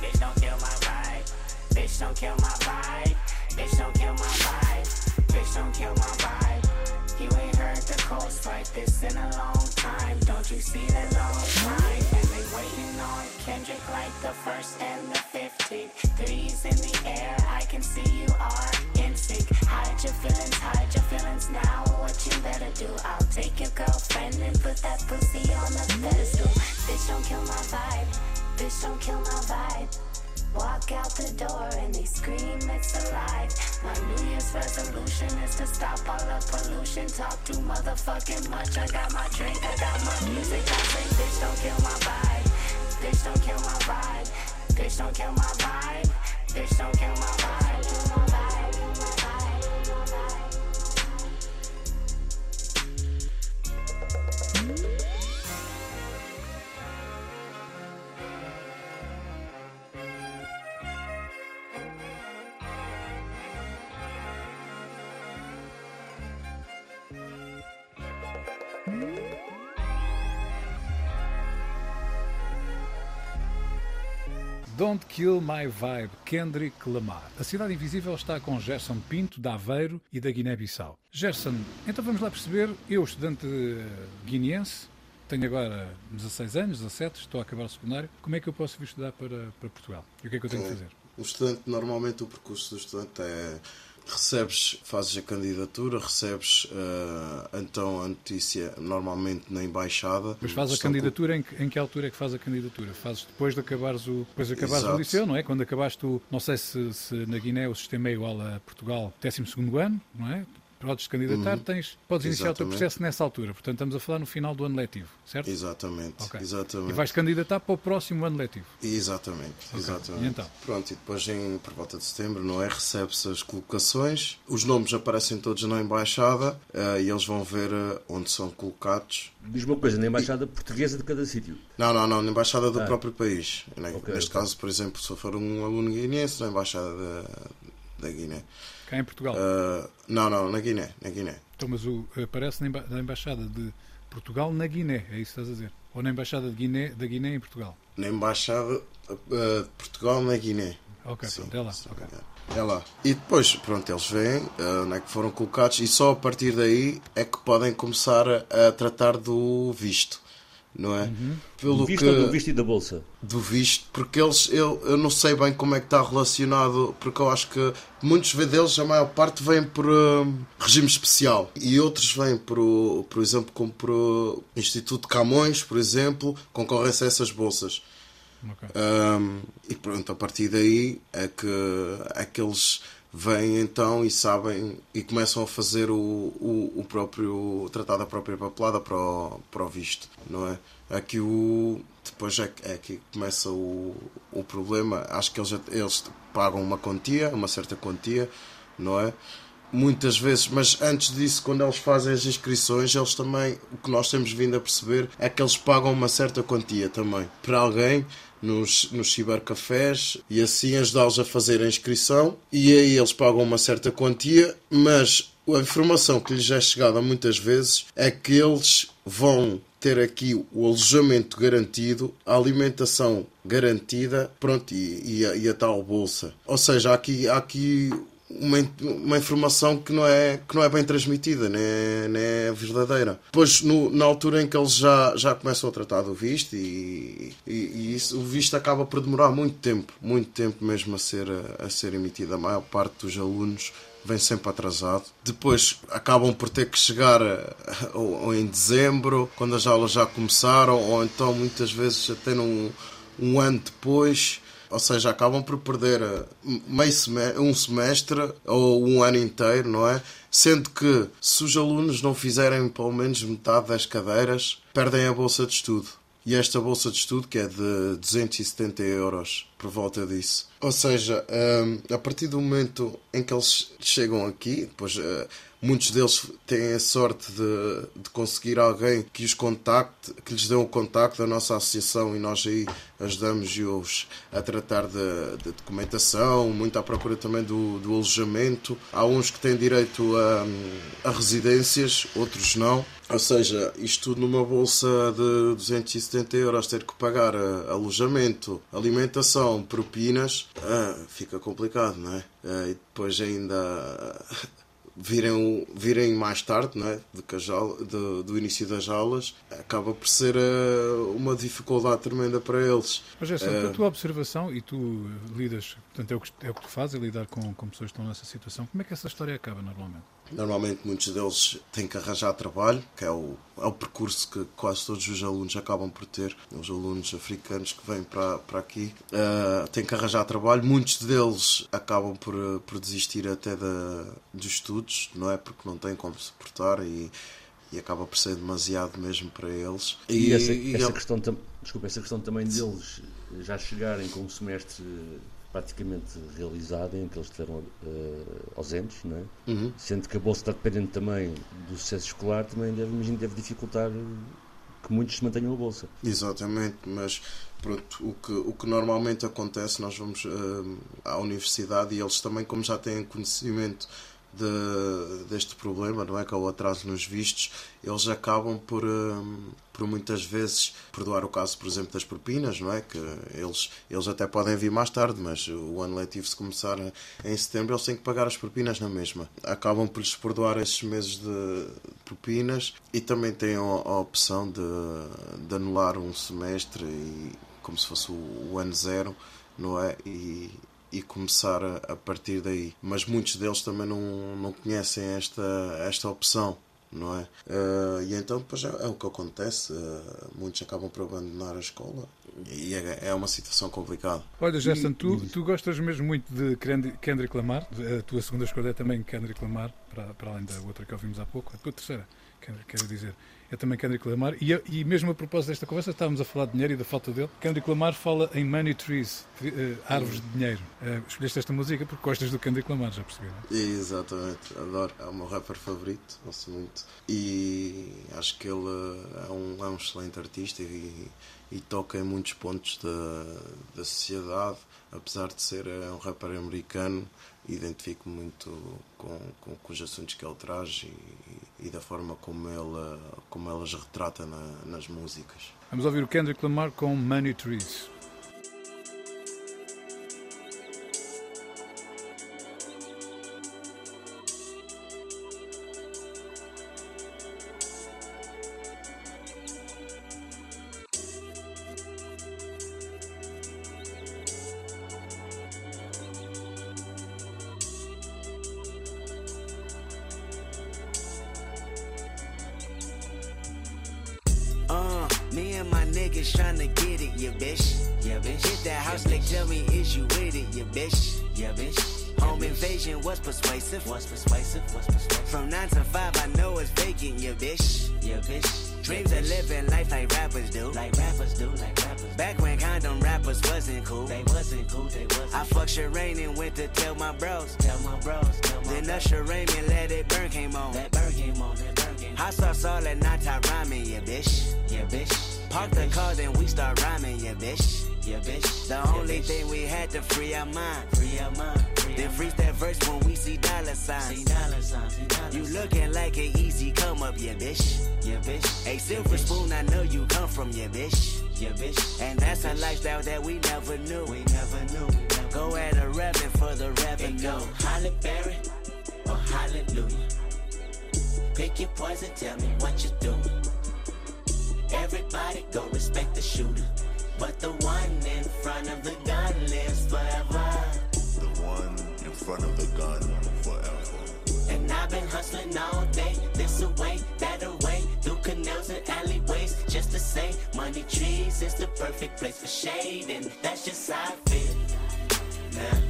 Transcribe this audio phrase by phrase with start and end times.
[0.00, 1.26] Bitch, don't kill my vibe.
[1.74, 3.16] Bitch, don't kill my vibe.
[3.56, 4.88] Bitch, don't kill my vibe.
[5.32, 6.64] Bitch, don't kill my vibe.
[7.20, 10.18] You ain't heard the coast like this in a long time.
[10.20, 12.04] Don't you see the long line?
[12.16, 15.94] And they waiting on Kendrick like the first and the 15th.
[16.18, 18.70] Threes in the air, I can see you are
[19.04, 19.48] in sync.
[19.66, 21.84] Hide your feelings, hide your feelings now.
[22.02, 22.90] What you better do?
[23.04, 26.48] I'll take your girlfriend and put that pussy on the pedestal.
[26.86, 28.33] Bitch, don't kill my vibe.
[28.56, 29.98] Bitch, don't kill my vibe.
[30.54, 33.50] Walk out the door and they scream it's alive.
[33.82, 37.06] My New Year's resolution is to stop all the pollution.
[37.08, 38.78] Talk too motherfucking much.
[38.78, 40.62] I got my drink, I got my music.
[40.62, 42.46] I say, bitch, don't kill my vibe.
[43.02, 44.30] Bitch, don't kill my vibe.
[44.76, 46.10] Bitch, don't kill my vibe.
[46.54, 47.23] Bitch, don't kill my
[75.14, 77.30] Kill My Vibe, Kendrick Lamar.
[77.38, 80.98] A Cidade Invisível está com Gerson Pinto, da Aveiro e da Guiné-Bissau.
[81.08, 81.54] Gerson,
[81.86, 83.46] então vamos lá perceber, eu, estudante
[84.26, 84.88] guineense,
[85.28, 88.76] tenho agora 16 anos, 17, estou a acabar o secundário, como é que eu posso
[88.76, 90.04] vir estudar para, para Portugal?
[90.24, 90.88] E o que é que eu tenho que fazer?
[91.16, 93.60] O estudante, normalmente o percurso do estudante é
[94.06, 100.36] recebes, fazes a candidatura, recebes eh, então a notícia normalmente na embaixada.
[100.40, 102.92] Mas faz a candidatura, em que, em que altura é que faz a candidatura?
[102.92, 105.42] Fazes depois de acabares o, depois de acabares o liceu, não é?
[105.42, 109.12] Quando acabaste o, não sei se, se na Guiné o sistema é igual a Portugal,
[109.22, 109.42] 12
[109.78, 110.44] ano, não é?
[110.84, 112.70] Podes candidatar, tens, podes iniciar o teu Uhum.
[112.70, 113.52] Processo nessa altura.
[113.54, 115.48] Portanto, estamos a falar no final do ano letivo, certo?
[115.48, 116.40] Exatamente, Ok.
[116.40, 116.90] exatamente.
[116.90, 118.66] E vais candidatar para o próximo ano letivo.
[118.82, 120.24] Exatamente, exatamente.
[120.24, 120.46] E então?
[120.64, 122.68] Pronto, e depois em, por volta de setembro, não é?
[122.68, 128.00] Recebe-se as colocações, os nomes aparecem todos na embaixada eh, e eles vão ver eh,
[128.08, 129.32] onde são colocados.
[129.46, 131.56] Diz uma coisa, na embaixada portuguesa de cada sítio.
[131.76, 132.84] Não, não, não, na embaixada do Ah.
[132.86, 133.64] próprio país.
[133.76, 133.92] né?
[133.94, 137.24] Ok, Neste caso, por exemplo, se eu for um aluno guineense, na embaixada da,
[138.04, 138.42] da Guiné.
[138.88, 139.34] Cá em Portugal.
[139.36, 141.36] Eh, não, não, na Guiné, na Guiné.
[141.56, 143.72] Então, mas o, aparece na, emba- na Embaixada de
[144.10, 145.72] Portugal na Guiné, é isso que estás a dizer?
[145.94, 147.76] Ou na Embaixada de Guiné, da Guiné em Portugal?
[147.96, 150.76] Na embaixada eh, de Portugal na Guiné.
[151.04, 151.72] Ok, Sim, pronto, é lá.
[151.72, 151.96] se ok.
[152.00, 152.34] não me engano.
[152.56, 152.84] É lá.
[153.04, 156.52] E depois, pronto, eles veem eh, onde é que foram colocados e só a partir
[156.52, 160.20] daí é que podem começar a, a tratar do visto,
[160.76, 161.10] não é?
[161.60, 163.02] Pelo Do visto que, ou do visto e da bolsa?
[163.22, 167.22] do visto, porque eles, eu, eu não sei bem como é que está relacionado, porque
[167.22, 172.14] eu acho que muitos deles, a maior parte, vêm por hum, regime especial e outros
[172.14, 177.30] vêm por, por exemplo, como por o Instituto de Camões, por exemplo, concorrem-se a essas
[177.30, 177.82] bolsas.
[178.50, 178.68] Ok.
[178.76, 181.46] Um, e pronto, a partir daí é que,
[182.14, 182.82] é que eles
[183.16, 188.36] vêm então e sabem e começam a fazer o, o, o próprio tratar da própria
[188.36, 190.58] papelada para o, para o visto, não é?
[190.90, 193.94] Aqui o depois é, é que começa o,
[194.32, 195.06] o problema.
[195.08, 198.28] Acho que eles, eles pagam uma quantia, uma certa quantia,
[198.76, 199.12] não é?
[199.72, 204.10] Muitas vezes, mas antes disso, quando eles fazem as inscrições, eles também, o que nós
[204.10, 208.06] temos vindo a perceber é que eles pagam uma certa quantia também para alguém
[208.44, 212.36] nos, nos cibercafés e assim ajudá-los a fazer a inscrição.
[212.52, 217.38] E aí eles pagam uma certa quantia, mas a informação que lhes é chegada muitas
[217.38, 225.18] vezes é que eles vão ter aqui o alojamento garantido, a alimentação garantida, pronto, e,
[225.20, 226.32] e, a, e a tal bolsa.
[226.46, 227.90] Ou seja, aqui, aqui
[228.40, 232.52] uma, uma informação que não é, que não é bem transmitida, nem é, nem é
[232.52, 233.20] verdadeira.
[233.26, 237.32] Depois, no- na altura em que eles já, já começam a tratar do visto, e,
[237.46, 241.26] e, e isso, o visto acaba por demorar muito tempo, muito tempo mesmo a ser,
[241.58, 242.34] a ser emitido.
[242.34, 243.72] A maior parte dos alunos
[244.04, 245.04] vem sempre atrasado.
[245.24, 247.54] Depois acabam por ter que chegar eh,
[247.94, 252.70] ou, ou em dezembro, quando as aulas já começaram, ou então muitas vezes até num,
[253.18, 254.40] um ano depois.
[254.74, 256.24] Ou seja, acabam por perder eh,
[256.66, 260.02] meio semestre, um semestre ou um ano inteiro, não é?
[260.28, 265.46] Sendo que se os alunos não fizerem pelo menos metade das cadeiras, perdem a bolsa
[265.46, 265.86] de estudo.
[266.26, 270.48] E esta bolsa de estudo que é de 270 euros por volta disso.
[270.60, 271.24] Ou seja,
[271.64, 275.28] hum, a partir do momento em que eles chegam aqui, depois eh,
[275.64, 280.54] muitos deles têm a sorte de, de conseguir alguém que os contacte, que lhes dê
[280.54, 282.66] o contacto da nossa associação e nós aí
[283.00, 288.76] ajudamos-os a tratar de, de documentação, muito à procura também do, do alojamento.
[288.92, 292.84] Há uns que têm direito a, a residências, outros não.
[293.08, 299.62] Ou seja, isto tudo numa bolsa de 270 euros, ter que pagar eh, alojamento, alimentação,
[299.62, 302.24] propinas, ah, fica complicado, não é?
[302.44, 304.24] Ah, e depois ainda
[304.96, 307.00] virem, virem mais tarde, é?
[307.12, 307.36] de que
[308.22, 313.02] do, início das aulas, acaba por ser eh, uma dificuldade tremenda para eles.
[313.18, 316.50] Mas essa Eh, a tua observação e tu eh, lidas, portanto é o que, é
[316.50, 318.66] o que tu fazes, é lidar com, com pessoas que estão nessa situação.
[318.66, 320.04] Como é que essa história acaba normalmente?
[320.32, 324.84] Normalmente muitos deles têm que arranjar trabalho, que é o, é o percurso que quase
[324.86, 326.36] todos os alunos acabam por ter.
[326.50, 330.64] Os alunos africanos que vêm para, para aqui eh, têm que arranjar trabalho.
[330.64, 335.36] Muitos deles acabam por, eh, por desistir até da, dos estudos, não é?
[335.36, 337.10] Porque não têm como suportar e,
[337.70, 339.98] e acaba por ser demasiado mesmo para eles.
[340.08, 341.20] E, essa, e essa ele- questão,
[341.62, 343.02] desculpa, essa questão também deles
[343.40, 344.84] já chegarem com um semestre
[345.54, 348.22] praticamente realizado, em que eles estiveram eh,
[348.56, 349.22] ausentes, não é?
[349.46, 349.72] Uhum.
[349.78, 351.32] Sendo que a bolsa está dependente também
[351.70, 353.88] do sucesso escolar, também deve, imagino, deve dificultar
[354.82, 355.88] que muitos mantenham a bolsa.
[356.02, 357.22] Exatamente, mas
[357.62, 362.44] pronto, o que, o que normalmente acontece, nós vamos hum, à universidade e eles também,
[362.44, 363.88] como já têm conhecimento
[364.38, 366.24] de- deste problema, não é?
[366.24, 367.50] Que é o atraso nos vistos,
[367.82, 372.72] eles acabam por, hum, por muitas vezes perdoar o caso, por exemplo, das propinas, não
[372.72, 372.80] é?
[372.80, 372.98] Que
[373.34, 376.78] eles, eles até podem vir mais tarde, mas o ano letivo, se começar
[377.24, 379.28] em setembro, eles têm que pagar as propinas na mesma.
[379.42, 381.66] Acabam por lhes perdoar esses meses de
[382.04, 384.60] propinas e também têm a, a opção de,
[385.48, 389.14] de anular um semestre e, como se fosse o, o ano zero,
[389.58, 389.96] não é?
[390.06, 390.50] E,
[390.98, 392.74] e começar a, a partir daí.
[392.82, 395.42] Mas muitos deles também não, não conhecem esta,
[395.88, 396.56] esta opção.
[396.92, 397.26] Não é?
[397.48, 399.72] Eh, e então depois é, é o que acontece.
[399.72, 402.08] eh, muitos acabam por abandonar a escola
[402.48, 404.22] e é, é uma situação complicada.
[404.40, 406.56] Olha, Gerson, tu, tu gostas mesmo muito de
[407.00, 407.66] Kendrick Lamar.
[407.98, 411.18] A tua segunda escolha é também Kendrick Lamar, para, para além da outra que ouvimos
[411.18, 411.52] há pouco.
[411.54, 412.06] A tua terceira,
[412.40, 413.12] quero dizer,
[413.50, 414.34] é também Kendrick Lamar.
[414.40, 417.12] E, e mesmo a propósito desta conversa, estávamos a falar de dinheiro e da falta
[417.12, 417.28] dele.
[417.40, 420.60] Kendrick Lamar fala em money trees, tri- eh, árvores de dinheiro.
[420.82, 423.26] Eh, escolheste esta música porque gostas do Kendrick Lamar, já percebi.
[423.28, 423.60] não é?
[423.62, 424.92] Exatamente, adoro.
[424.98, 426.84] É o meu rapper favorito, ouço muito.
[427.08, 428.66] E acho que ele
[429.28, 431.08] é um, é um excelente artista e,
[431.52, 433.24] e toca em muitos pontos da,
[433.76, 434.58] da sociedade.
[434.92, 437.04] Apesar de ser um rapper americano,
[437.48, 438.48] identifico muito
[438.96, 440.92] com, com, com os assuntos que ele traz e,
[441.60, 445.52] e da forma como ele, como ele as retrata na- nas músicas.
[445.70, 447.90] Vamos ouvir o Kendrick Lamar com Money Trees.
[476.14, 477.88] Niggas tryna get it, yeah, bitch.
[478.04, 478.46] Yeah, bitch.
[478.46, 481.20] Hit that house, they tell me, is you with it, yeah, bitch.
[481.34, 482.20] Yeah, bitch.
[482.20, 483.86] Home invasion was persuasive.
[483.88, 484.62] Was persuasive.
[484.74, 485.28] Was persuasive.
[485.28, 487.90] From nine to five, I know it's vacant, yeah, bitch.
[488.02, 488.82] Yeah, bitch.
[488.84, 490.70] Dreams of living life like rappers do.
[490.70, 492.16] Like rappers do, like rappers.
[492.16, 494.06] Back when condom rappers wasn't cool.
[494.06, 495.34] They wasn't cool, they wasn't.
[495.34, 497.56] I fucked Sherane and went to tell my bros.
[497.56, 500.74] Tell my bros, tell my Then Usher Raymond let it burn came on.
[500.74, 502.16] That burn came on, that burn came on.
[502.16, 504.54] Hot sauce all that night time rhyming, yeah, bitch.
[504.68, 505.23] Yeah, bitch.
[505.54, 507.86] Park the car, then we start rhyming, yeah, bitch.
[508.04, 508.66] Yeah, bitch.
[508.66, 510.88] The only thing we had to free our mind.
[510.96, 511.64] Free our mind.
[511.96, 514.16] Then freeze that verse when we see dollar signs.
[514.16, 514.96] See dollar signs.
[514.96, 517.86] See dollar you looking like an easy come up, yeah, bitch.
[518.02, 518.66] Yeah, bitch.
[518.66, 521.22] A silver spoon, I know you come from, yeah, bitch.
[521.40, 522.02] Yeah, bitch.
[522.02, 524.04] And that's a lifestyle that we never knew.
[524.06, 524.86] We never knew.
[524.86, 527.22] We never go at a revenue for the revenue.
[527.22, 528.34] Go Holly Berry
[529.06, 530.08] or Hallelujah.
[531.36, 533.43] Pick your poison, tell me what you're doing.
[535.34, 536.62] Everybody go respect the shooter.
[537.18, 540.54] But the one in front of the gun lives forever.
[540.92, 543.02] The one in front of the gun
[543.42, 544.52] forever.
[544.52, 549.90] And I've been hustling all day, this away, that away, through canals and alleyways, just
[549.90, 554.30] to say, money trees is the perfect place for shade, and that's just how I
[554.30, 554.54] feel.
[555.56, 555.80] Nah,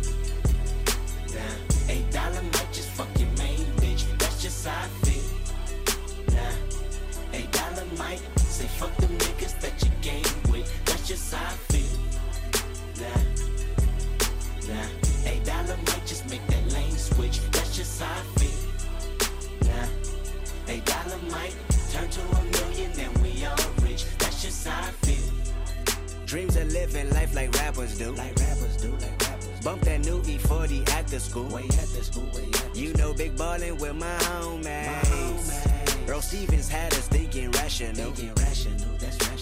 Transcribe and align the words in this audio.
nah, 1.35 1.92
eight 1.92 2.11
dollar 2.11 2.42
might 2.42 2.72
just 2.72 2.88
fuck 2.90 3.09
your 3.18 3.28
main 3.37 3.66
bitch, 3.83 4.07
that's 4.18 4.42
just 4.42 4.66
how 4.66 4.85
I 4.85 4.88
feel. 5.04 6.35
Nah, 6.35 7.37
eight 7.38 7.52
dollar 7.52 7.85
might 7.98 8.22
say 8.38 8.66
fuck 8.78 8.94
them 8.96 9.11
niggas 9.18 9.33
just 11.04 11.34
how 11.34 11.44
I 11.44 11.56
feel. 11.68 11.98
Nah, 13.00 14.72
nah, 14.72 15.30
eight 15.30 15.44
dollar 15.44 15.76
might 15.76 16.06
just 16.06 16.28
make 16.30 16.46
that 16.46 16.72
lane 16.72 16.96
switch, 16.96 17.40
that's 17.50 17.76
just 17.76 18.00
how 18.00 18.10
I 18.10 18.22
feel. 18.38 19.68
Nah, 19.68 20.72
eight 20.72 20.84
dollar 20.86 21.18
might 21.30 21.54
turn 21.92 22.08
to 22.08 22.20
a 22.20 22.44
million 22.44 22.90
and 22.98 23.18
we 23.18 23.44
all 23.44 23.56
rich, 23.82 24.06
that's 24.16 24.42
just 24.42 24.66
how 24.66 24.80
I 24.80 24.92
feel. 25.04 26.24
Dreams 26.24 26.56
of 26.56 26.72
living 26.72 27.10
life 27.10 27.34
like 27.34 27.52
rappers 27.52 27.98
do. 27.98 28.12
Like 28.12 28.36
rappers 28.40 28.76
do, 28.78 28.90
like 28.92 29.20
rappers. 29.20 29.60
Bump 29.62 29.82
that 29.82 30.00
new 30.00 30.22
E40 30.22 30.88
after 30.88 31.18
school. 31.18 31.48
Way 31.48 31.64
after 31.64 32.02
school, 32.02 32.28
way 32.34 32.48
after 32.54 32.78
You 32.78 32.94
know, 32.94 33.12
big 33.12 33.36
ballin' 33.36 33.76
with 33.76 33.94
my 33.94 34.16
homies. 34.20 36.08
Earl 36.08 36.22
Stevens 36.22 36.68
had 36.68 36.94
us 36.94 37.08
thinking 37.08 37.50
rational. 37.50 37.94
Thinking 37.94 38.34
rational. 38.36 38.93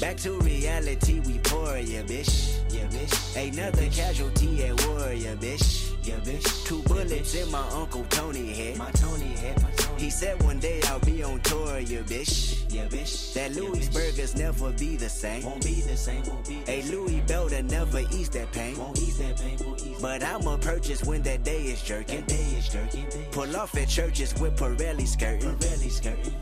Back 0.03 0.16
to 0.16 0.32
reality, 0.40 1.20
we 1.20 1.38
pour, 1.38 1.78
yeah, 1.78 2.03
bitch. 2.03 2.59
Yeah, 2.74 2.86
bitch. 2.86 3.36
Another 3.36 3.86
casualty 3.86 4.64
at 4.64 4.84
war, 4.84 5.12
yeah, 5.12 5.36
bitch. 5.36 5.92
Yeah, 6.03 6.16
bitch. 6.16 6.66
Two 6.66 6.82
bullets 6.82 7.36
in 7.36 7.48
my 7.53 7.64
uncle 7.68 8.05
Tony 8.11 8.53
head. 8.53 8.78
My 8.78 8.90
Tony 8.90 9.26
head. 9.26 9.62
My 9.62 9.70
Tony. 9.76 9.91
He 10.03 10.11
said 10.11 10.42
one 10.42 10.59
day 10.59 10.80
I'll 10.86 10.98
be 10.98 11.22
on 11.22 11.38
tour, 11.42 11.78
yeah, 11.78 12.00
bitch. 12.00 12.64
Yeah, 12.74 12.86
bitch. 12.86 13.34
That 13.34 13.55
Louis 13.55 13.88
burgers 13.88 14.34
never 14.34 14.72
be 14.72 14.96
the 14.96 15.09
same. 15.09 15.44
Won't 15.44 15.62
be 15.62 15.80
the 15.80 15.96
same. 15.96 16.24
Won't 16.24 16.48
be. 16.48 16.61
A 16.66 16.82
Louis 16.90 17.20
Belder 17.20 17.62
never 17.70 18.00
ease 18.11 18.28
that 18.30 18.50
pain. 18.50 18.76
Won't 18.76 18.98
ease 18.98 19.18
that 19.18 19.36
pain. 19.36 19.57
Won't 19.64 19.86
ease. 19.86 20.03
But 20.03 20.24
I'ma 20.24 20.57
purchase 20.57 21.05
when 21.05 21.22
that 21.22 21.44
day 21.44 21.62
is 21.66 21.80
jerking. 21.82 22.22
That 22.22 22.26
day 22.26 22.48
is 22.59 22.68
jerking. 22.68 23.07
Pull 23.30 23.55
off 23.55 23.76
at 23.76 23.88
churches 23.88 24.34
with 24.40 24.57
Pirelli 24.57 25.07
skirting. 25.07 25.57
Pirelli 25.59 25.88
skirting. 25.88 26.34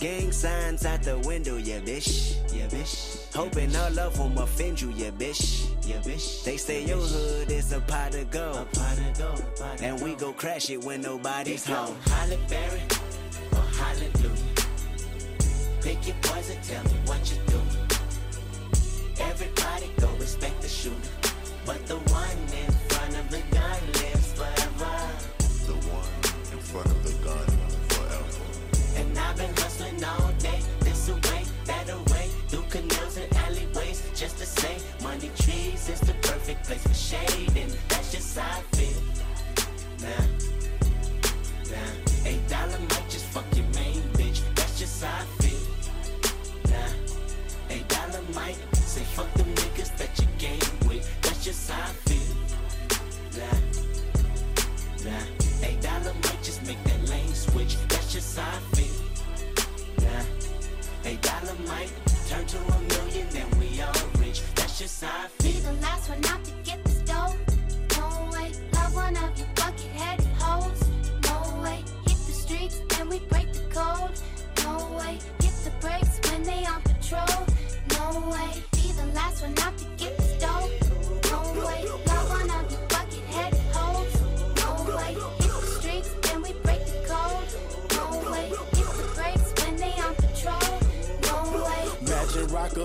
Gang 0.00 0.32
signs 0.32 0.84
out 0.84 1.04
the 1.04 1.16
window, 1.20 1.56
yeah, 1.56 1.78
bitch. 1.78 2.34
Yeah, 2.52 2.66
bitch. 2.66 3.32
Hoping 3.32 3.76
all 3.76 3.96
of 3.96 4.18
them 4.18 4.36
offend 4.38 4.80
you, 4.80 4.90
yeah, 4.90 5.10
bitch. 5.10 5.68
Yeah, 5.86 5.96
bitch. 5.96 6.44
They 6.44 6.56
say 6.56 6.86
your 6.86 6.96
hood 6.96 7.50
is 7.50 7.70
a 7.72 7.80
pot 7.80 8.14
of 8.14 8.30
gold. 8.30 8.56
A 8.56 8.64
pot 8.64 8.98
of 8.98 9.18
gold. 9.18 9.56
Pot 9.56 9.74
of 9.74 9.82
and 9.82 10.00
we 10.00 10.14
go 10.14 10.32
crash 10.32 10.70
it 10.70 10.82
when 10.82 11.02
nobody's 11.02 11.66
home. 11.66 11.94
Holly 12.06 12.38
Berry 12.48 12.80
or 13.52 13.66
Hallelujah. 13.78 14.54
Pick 15.82 16.06
your 16.06 16.16
poison, 16.22 16.56
tell 16.62 16.82
me 16.84 16.96
what 17.04 17.30
you 17.30 17.36
do. 17.48 17.60
Everybody 19.20 19.90
go 20.00 20.08
respect 20.18 20.62
the 20.62 20.68
shooter. 20.68 20.96
But 21.66 21.86
the 21.86 21.96
one 21.96 22.38
in 22.62 22.72
front 22.88 23.16
of 23.18 23.30
the 23.30 23.42
gun 23.54 23.80
lives 23.92 24.32
forever. 24.32 24.96
The 25.66 25.76
one 25.92 26.52
in 26.52 26.58
front 26.60 26.86
of 26.86 27.04
the 27.04 27.12
gun 27.22 27.46
forever. 27.88 29.00
And 29.00 29.18
I've 29.18 29.36
been 29.36 29.54
hustling 29.56 30.02
all 30.02 30.33
just 34.24 34.38
to 34.38 34.46
say, 34.46 34.78
money 35.02 35.30
trees 35.36 35.86
is 35.90 36.00
the 36.00 36.14
perfect 36.22 36.64
place 36.64 36.82
for 36.82 36.94
shade, 36.94 37.54
and 37.58 37.70
that's 37.88 38.10
just 38.10 38.38
how 38.38 38.58
I 38.58 38.62
feel. 38.74 39.02
Nah, 40.00 40.24
nah, 41.70 42.30
eight 42.30 42.48
dollar 42.48 42.78
might 42.88 43.10
just 43.10 43.26
fuck 43.26 43.44
your 43.54 43.66
main 43.74 44.00
bitch, 44.16 44.40
that's 44.54 44.78
just 44.78 45.04
how 45.04 45.20
I 45.20 45.26
feel. 45.42 45.64
Nah, 46.70 46.88
eight 47.68 47.86
dollar 47.88 48.22
might 48.34 48.56
say 48.74 49.02
fuck 49.02 49.30
them 49.34 49.54
niggas 49.56 49.94
that 49.98 50.18
you 50.18 50.26
game 50.38 50.88
with, 50.88 51.04
that's 51.20 51.44
just 51.44 51.70
how 51.70 51.82
I 51.82 51.92
feel. 52.08 52.34
Nah, 53.38 53.58
nah, 55.04 55.68
eight 55.68 55.82
dollar 55.82 56.14
might 56.14 56.42
just 56.42 56.66
make 56.66 56.82
that 56.84 57.10
lane 57.10 57.34
switch, 57.34 57.76
that's 57.88 58.10
just 58.10 58.38
how 58.38 58.48
I 58.48 58.60
feel. 58.74 58.96
Nah, 60.00 60.24
eight 61.10 61.20
dollar 61.20 61.56
might 61.68 61.92
turn 62.26 62.46
to 62.46 62.56
a 62.56 62.80
million, 62.88 63.28
then 63.28 63.50
we 63.60 63.82
all 63.82 64.13
rich, 64.80 64.90
that's 64.90 65.00
just 65.00 65.04
how 65.04 65.24
I 65.24 65.42
Be 65.42 65.52
the 65.60 65.72
last 65.74 66.08
one 66.08 66.24
out 66.26 66.44
to 66.44 66.52
get 66.64 66.84
this 66.84 66.98
stove. 66.98 67.36
No 67.96 68.30
way, 68.32 68.52
love 68.72 68.94
one 68.94 69.16
of 69.16 69.38
you 69.38 69.44
bucket-headed 69.54 70.26
hoes. 70.38 70.82
No 71.24 71.62
way, 71.62 71.84
hit 72.06 72.18
the 72.26 72.32
streets 72.32 72.80
and 72.98 73.08
we 73.08 73.18
break 73.20 73.52
the 73.52 73.60
code. 73.70 74.18
No 74.64 74.96
way, 74.98 75.18
hit 75.42 75.54
the 75.64 75.72
brakes 75.80 76.20
when 76.30 76.42
they 76.42 76.64
on 76.66 76.82
patrol. 76.82 77.46
No 77.90 78.30
way, 78.30 78.62
be 78.72 78.92
the 78.92 79.06
last 79.14 79.42
one 79.42 79.58
out 79.60 79.76
to 79.78 79.84
get 79.96 80.23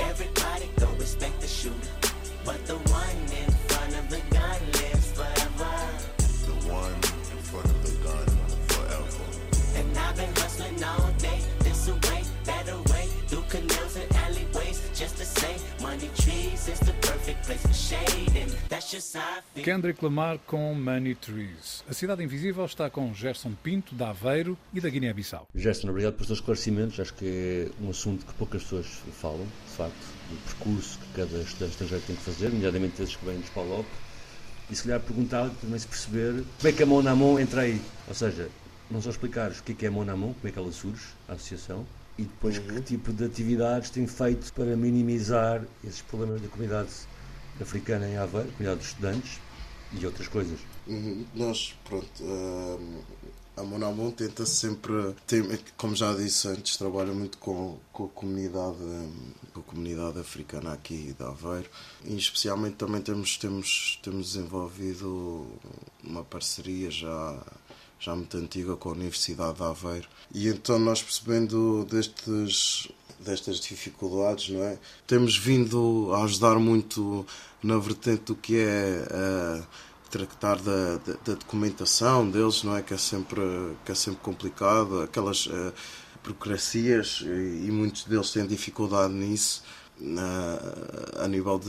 Everybody 0.00 0.70
go 0.78 0.86
respect 0.98 1.40
the 1.40 1.46
shooter. 1.46 1.76
But 2.44 2.64
the 2.66 2.76
Kendrick 19.62 20.04
Lamar 20.04 20.38
com 20.46 20.74
Money 20.74 21.14
Trees. 21.14 21.84
A 21.88 21.92
Cidade 21.92 22.22
Invisível 22.22 22.64
está 22.64 22.90
com 22.90 23.12
Gerson 23.14 23.52
Pinto, 23.62 23.94
da 23.94 24.10
Aveiro 24.10 24.56
e 24.72 24.80
da 24.80 24.88
Guiné-Bissau. 24.88 25.46
Gerson, 25.54 25.88
obrigado 25.88 26.14
pelos 26.14 26.26
teus 26.28 26.38
esclarecimentos. 26.38 26.98
Acho 26.98 27.14
que 27.14 27.70
é 27.80 27.84
um 27.84 27.90
assunto 27.90 28.26
que 28.26 28.32
poucas 28.34 28.62
pessoas 28.62 28.86
falam, 29.20 29.46
de 29.66 29.76
facto, 29.76 30.06
do 30.28 30.36
percurso 30.44 30.98
que 30.98 31.20
cada 31.20 31.38
estudante 31.38 31.72
estrangeiro 31.72 32.04
tem 32.06 32.16
que 32.16 32.22
fazer, 32.22 32.48
nomeadamente 32.50 33.02
esses 33.02 33.16
que 33.16 33.24
vêm 33.24 33.38
dos 33.38 33.50
PALOP. 33.50 33.86
E 34.70 34.76
se 34.76 34.82
calhar 34.84 35.00
perguntar 35.00 35.50
também 35.60 35.78
se 35.78 35.86
perceber 35.86 36.44
como 36.58 36.68
é 36.68 36.72
que 36.72 36.82
a 36.82 36.86
mão 36.86 37.02
na 37.02 37.14
mão 37.14 37.38
entra 37.38 37.62
aí. 37.62 37.80
Ou 38.08 38.14
seja, 38.14 38.48
não 38.90 39.00
só 39.00 39.10
explicares 39.10 39.60
o 39.60 39.62
que 39.62 39.72
é 39.72 39.74
que 39.74 39.84
é 39.84 39.88
a 39.88 39.92
mão 39.92 40.04
na 40.04 40.16
mão, 40.16 40.34
como 40.34 40.48
é 40.48 40.50
que 40.50 40.58
ela 40.58 40.72
surge, 40.72 41.06
a 41.28 41.34
associação, 41.34 41.86
e 42.20 42.24
depois 42.24 42.58
que 42.58 42.80
tipo 42.82 43.14
de 43.14 43.24
atividades 43.24 43.88
tem 43.88 44.06
feito 44.06 44.52
para 44.52 44.76
minimizar 44.76 45.64
esses 45.82 46.02
problemas 46.02 46.42
da 46.42 46.48
comunidade 46.48 46.90
africana 47.58 48.06
em 48.06 48.18
Aveiro, 48.18 48.52
comunidade 48.52 48.80
de 48.80 48.86
estudantes 48.86 49.40
e 49.98 50.04
outras 50.04 50.28
coisas. 50.28 50.60
Uhum. 50.86 51.24
Nós, 51.34 51.74
pronto, 51.82 52.06
hum, 52.22 53.00
a 53.56 53.62
mão 53.62 53.78
na 53.78 53.90
mão 53.90 54.10
tenta 54.10 54.44
sempre, 54.44 55.14
tem, 55.26 55.42
como 55.78 55.96
já 55.96 56.12
disse 56.12 56.46
antes, 56.48 56.76
trabalha 56.76 57.12
muito 57.14 57.38
com, 57.38 57.78
com 57.90 58.04
a 58.04 58.08
comunidade 58.08 58.76
com 59.54 59.60
a 59.60 59.62
comunidade 59.62 60.18
africana 60.18 60.74
aqui 60.74 61.14
de 61.18 61.24
Aveiro 61.24 61.70
e 62.04 62.16
especialmente 62.16 62.76
também 62.76 63.00
temos, 63.00 63.38
temos, 63.38 63.98
temos 64.02 64.32
desenvolvido 64.32 65.46
uma 66.04 66.22
parceria 66.22 66.90
já 66.90 67.42
já 68.00 68.16
muito 68.16 68.36
antiga 68.36 68.74
com 68.76 68.88
a 68.88 68.92
Universidade 68.92 69.58
de 69.58 69.62
Aveiro 69.62 70.08
e 70.34 70.48
então 70.48 70.78
nós 70.78 71.02
percebendo 71.02 71.84
destes 71.84 72.88
destas 73.20 73.60
dificuldades, 73.60 74.48
não 74.48 74.62
é? 74.62 74.78
Temos 75.06 75.36
vindo 75.36 76.10
a 76.14 76.24
ajudar 76.24 76.58
muito 76.58 77.26
na 77.62 77.76
vertente 77.76 78.22
do 78.24 78.34
que 78.34 78.56
é 78.58 79.62
tratar 80.10 80.56
da, 80.56 80.96
da, 80.96 81.12
da 81.24 81.34
documentação 81.34 82.28
deles, 82.28 82.64
não 82.64 82.76
é? 82.76 82.82
Que 82.82 82.94
é 82.94 82.98
sempre, 82.98 83.40
que 83.84 83.92
é 83.92 83.94
sempre 83.94 84.20
complicado, 84.20 85.02
aquelas 85.02 85.48
eh, 85.50 85.72
burocracias 86.22 87.22
e, 87.24 87.66
e 87.66 87.70
muitos 87.70 88.04
deles 88.04 88.30
têm 88.30 88.46
dificuldade 88.46 89.14
nisso. 89.14 89.62
Na- 90.00 90.58
a 91.24 91.28
nível 91.28 91.58
de, 91.58 91.68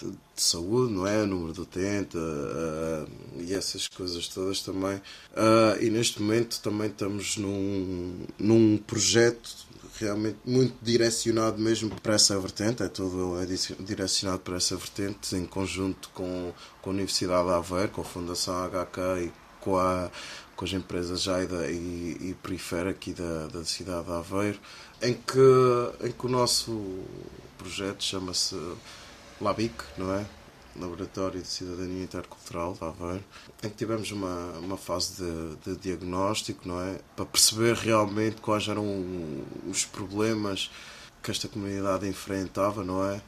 de- 0.00 0.10
de 0.12 0.42
saúde, 0.42 0.92
não 0.92 1.06
é? 1.06 1.24
Número 1.26 1.52
de 1.52 1.60
utente 1.60 2.16
eh, 2.16 3.06
e 3.38 3.54
essas 3.54 3.88
coisas 3.88 4.28
todas 4.28 4.60
também. 4.60 5.00
Ah, 5.34 5.76
e 5.80 5.90
neste 5.90 6.20
momento 6.22 6.60
também 6.62 6.88
estamos 6.88 7.36
num, 7.36 8.26
num 8.38 8.76
projeto 8.78 9.50
realmente 9.98 10.36
muito 10.44 10.74
direcionado 10.82 11.58
mesmo 11.58 11.90
para 12.02 12.14
essa 12.16 12.38
vertente, 12.38 12.82
é 12.82 12.88
todo 12.88 13.40
é 13.40 13.46
di- 13.46 13.76
direcionado 13.80 14.40
para 14.40 14.56
essa 14.56 14.76
vertente, 14.76 15.34
em 15.34 15.46
conjunto 15.46 16.10
com, 16.12 16.52
com 16.82 16.90
a 16.90 16.92
Universidade 16.92 17.46
de 17.48 17.54
Aveiro, 17.54 17.88
com 17.92 18.02
a 18.02 18.04
Fundação 18.04 18.54
HK 18.68 19.24
e 19.24 19.32
com, 19.60 19.78
a, 19.78 20.10
com 20.54 20.64
as 20.66 20.72
empresas 20.74 21.22
JAIDA 21.22 21.70
e, 21.70 22.16
e 22.20 22.36
Perifera 22.42 22.90
aqui 22.90 23.14
da, 23.14 23.46
da 23.46 23.64
cidade 23.64 24.04
de 24.04 24.12
Aveiro, 24.12 24.58
em 25.00 25.14
que, 25.14 26.06
em 26.06 26.12
que 26.12 26.26
o 26.26 26.28
nosso 26.28 26.78
projeto 27.58 28.02
chama-se 28.02 28.56
LABIC, 29.40 29.74
não 29.98 30.12
é? 30.14 30.26
Laboratório 30.78 31.40
de 31.40 31.48
Cidadania 31.48 32.04
Intercultural 32.04 32.74
de 32.74 32.84
Aveiro, 32.84 33.24
em 33.62 33.68
que 33.68 33.76
tivemos 33.76 34.10
uma, 34.10 34.52
uma 34.58 34.76
fase 34.76 35.22
de, 35.22 35.56
de 35.74 35.80
diagnóstico, 35.80 36.68
não 36.68 36.80
é? 36.80 36.98
Para 37.14 37.24
perceber 37.26 37.74
realmente 37.74 38.40
quais 38.40 38.68
eram 38.68 38.84
os 39.68 39.84
problemas 39.84 40.70
que 41.22 41.30
esta 41.30 41.48
comunidade 41.48 42.06
enfrentava, 42.06 42.84
não 42.84 43.04
é? 43.04 43.20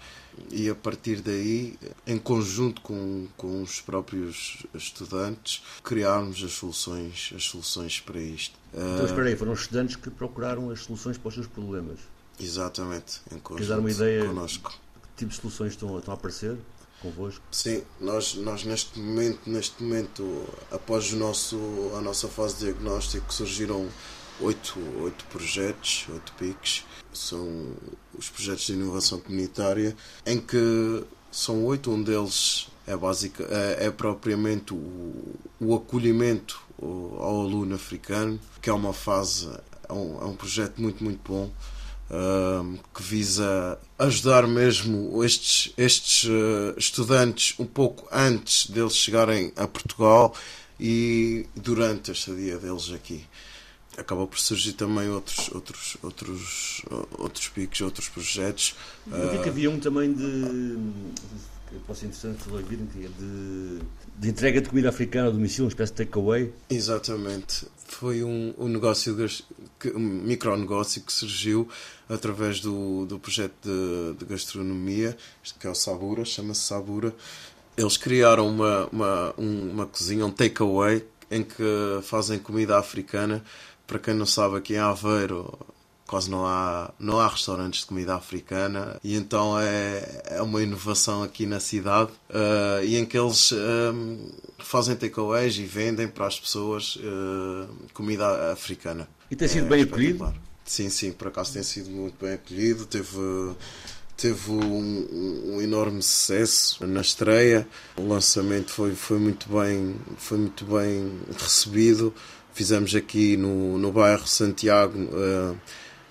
E 0.53 0.69
a 0.69 0.75
partir 0.75 1.21
daí, 1.21 1.77
em 2.07 2.17
conjunto 2.17 2.81
com, 2.81 3.27
com 3.37 3.61
os 3.61 3.81
próprios 3.81 4.65
estudantes, 4.73 5.63
criarmos 5.83 6.43
as 6.45 6.53
soluções, 6.53 7.33
as 7.35 7.43
soluções 7.43 7.99
para 7.99 8.21
isto. 8.21 8.57
Então, 8.73 9.05
espera 9.05 9.29
aí, 9.29 9.37
foram 9.37 9.53
os 9.53 9.63
estudantes 9.63 9.97
que 9.97 10.11
procuraram 10.11 10.71
as 10.71 10.81
soluções 10.81 11.19
para 11.19 11.29
os 11.29 11.35
seus 11.35 11.47
problemas. 11.49 11.99
Exatamente, 12.41 13.21
em 13.33 13.39
conjunto 13.39 13.69
dar 13.69 13.79
uma 13.79 13.91
ideia 13.91 14.25
connosco. 14.27 14.71
que 14.71 14.79
tipo 15.17 15.31
de 15.31 15.41
soluções 15.41 15.73
estão, 15.73 15.99
estão 15.99 16.15
a 16.15 16.17
aparecer 16.17 16.57
convosco? 17.01 17.43
Sim, 17.51 17.83
nós, 18.01 18.35
nós 18.35 18.65
neste 18.65 18.99
momento, 18.99 19.41
neste 19.47 19.83
momento, 19.83 20.45
após 20.71 21.13
o 21.13 21.17
nosso, 21.17 21.59
a 21.97 22.01
nossa 22.01 22.29
fase 22.29 22.57
de 22.57 22.65
diagnóstico, 22.67 23.33
surgiram 23.33 23.89
oito, 24.41 24.79
oito 25.01 25.25
projetos, 25.27 26.07
oito 26.13 26.33
PICs, 26.33 26.85
são 27.13 27.75
os 28.17 28.29
projetos 28.29 28.67
de 28.67 28.73
inovação 28.75 29.21
comunitária, 29.21 29.97
em 30.27 30.41
que 30.41 31.05
são 31.31 31.65
oito, 31.65 31.91
um 31.91 32.03
deles 32.03 32.69
é, 32.87 32.97
básica, 32.97 33.45
é, 33.51 33.87
é 33.87 33.91
propriamente 33.91 34.73
o, 34.73 35.35
o 35.61 35.75
acolhimento 35.75 36.61
ao 36.81 37.43
aluno 37.43 37.75
africano, 37.75 38.39
que 38.63 38.71
é 38.71 38.73
uma 38.73 38.93
fase, 38.93 39.49
é 39.89 39.93
um, 39.93 40.23
é 40.23 40.25
um 40.25 40.37
projeto 40.37 40.81
muito, 40.81 41.03
muito 41.03 41.21
bom. 41.27 41.51
Uh, 42.11 42.79
que 42.95 43.03
visa 43.03 43.79
ajudar 43.99 44.47
mesmo 44.47 45.23
estes, 45.23 45.75
estes 45.77 46.25
uh, 46.25 46.75
estudantes 46.79 47.55
um 47.59 47.67
pouco 47.67 48.09
antes 48.11 48.67
deles 48.71 48.97
chegarem 48.97 49.53
a 49.55 49.67
Portugal 49.67 50.35
e 50.81 51.47
durante 51.55 52.11
a 52.11 52.15
estadia 52.15 52.57
deles 52.57 52.91
aqui. 52.93 53.27
Acabou 53.99 54.27
por 54.27 54.39
surgir 54.39 54.73
também 54.73 55.11
outros 55.11 55.51
outros 55.53 55.97
outros 56.03 56.83
outros 57.19 57.49
picos 57.49 57.81
outros 57.83 58.09
projetos. 58.09 58.75
Eu 59.11 59.31
vi 59.31 59.43
que 59.43 59.49
havia 59.51 59.71
um 59.71 59.79
também 59.79 60.11
de 60.11 60.79
pode 61.87 61.99
ser 61.99 62.07
interessante 62.07 62.49
ouvir 62.51 62.77
de, 62.77 63.79
de 64.17 64.29
entrega 64.29 64.61
de 64.61 64.69
comida 64.69 64.89
africana 64.89 65.29
a 65.29 65.31
domicílio, 65.31 65.65
uma 65.65 65.69
espécie 65.69 65.93
de 65.93 66.05
takeaway. 66.05 66.53
Exatamente. 66.71 67.67
Foi 67.87 68.23
um, 68.23 68.55
um 68.59 68.69
negócio, 68.69 69.17
um 69.95 69.99
micronegócio 69.99 71.03
que 71.03 71.13
surgiu 71.13 71.69
através 72.09 72.61
do, 72.61 73.07
do 73.07 73.19
projeto 73.19 73.55
de, 73.63 74.19
de 74.19 74.25
gastronomia, 74.25 75.17
que 75.59 75.67
é 75.67 75.71
o 75.71 75.75
Sabura, 75.75 76.25
chama-se 76.25 76.63
Sabura. 76.63 77.15
Eles 77.77 77.97
criaram 77.97 78.49
uma, 78.49 78.87
uma, 78.93 79.35
uma 79.37 79.87
cozinha, 79.87 80.27
um 80.27 80.31
takeaway, 80.31 81.05
em 81.31 81.43
que 81.43 81.63
fazem 82.03 82.39
comida 82.39 82.79
africana. 82.79 83.45
Para 83.87 83.99
quem 83.99 84.15
não 84.15 84.27
sabe, 84.27 84.57
aqui 84.57 84.75
em 84.75 84.79
Aveiro 84.79 85.59
quase 86.09 86.31
não 86.31 86.47
há, 86.47 86.91
não 86.99 87.21
há 87.21 87.29
restaurantes 87.29 87.81
de 87.81 87.87
comida 87.87 88.17
africana 88.17 88.99
e 89.05 89.15
então 89.15 89.61
é, 89.61 90.23
é 90.25 90.43
uma 90.43 90.63
inovação 90.63 91.23
aqui 91.23 91.45
na 91.45 91.61
cidade 91.61 92.11
uh, 92.31 92.83
e 92.83 92.97
em 92.97 93.05
que 93.05 93.17
eles 93.17 93.53
uh, 93.53 93.57
fazem 94.59 94.97
takeaways 94.97 95.57
e 95.59 95.65
vendem 95.65 96.09
para 96.09 96.27
as 96.27 96.41
pessoas 96.41 96.97
uh, 96.97 97.69
comida 97.93 98.53
africana. 98.53 99.07
E 99.31 99.37
tem 99.37 99.47
sido 99.47 99.67
é, 99.67 99.69
bem 99.69 99.83
acolhido? 99.83 100.35
Sim, 100.65 100.89
sim, 100.89 101.13
por 101.13 101.29
acaso 101.29 101.53
tem 101.53 101.63
sido 101.63 101.91
muito 101.91 102.17
bem 102.25 102.35
acolhido. 102.35 102.87
Teve 102.87 103.55
teve 104.17 104.51
um, 104.51 105.55
um, 105.55 105.63
enorme 105.63 106.03
sucesso 106.03 106.85
na 106.87 107.03
estreia. 107.03 107.69
O 107.97 108.09
lançamento 108.09 108.73
foi, 108.73 108.95
foi, 108.95 109.19
muito, 109.19 109.49
bem, 109.49 109.95
foi 110.17 110.39
muito 110.39 110.65
bem 110.65 111.21
recebido. 111.39 112.13
Fizemos 112.53 112.95
aqui 112.95 113.37
no, 113.37 113.79
no 113.79 113.93
bairro 113.93 114.27
Santiago. 114.27 114.99
Uh, 114.99 115.57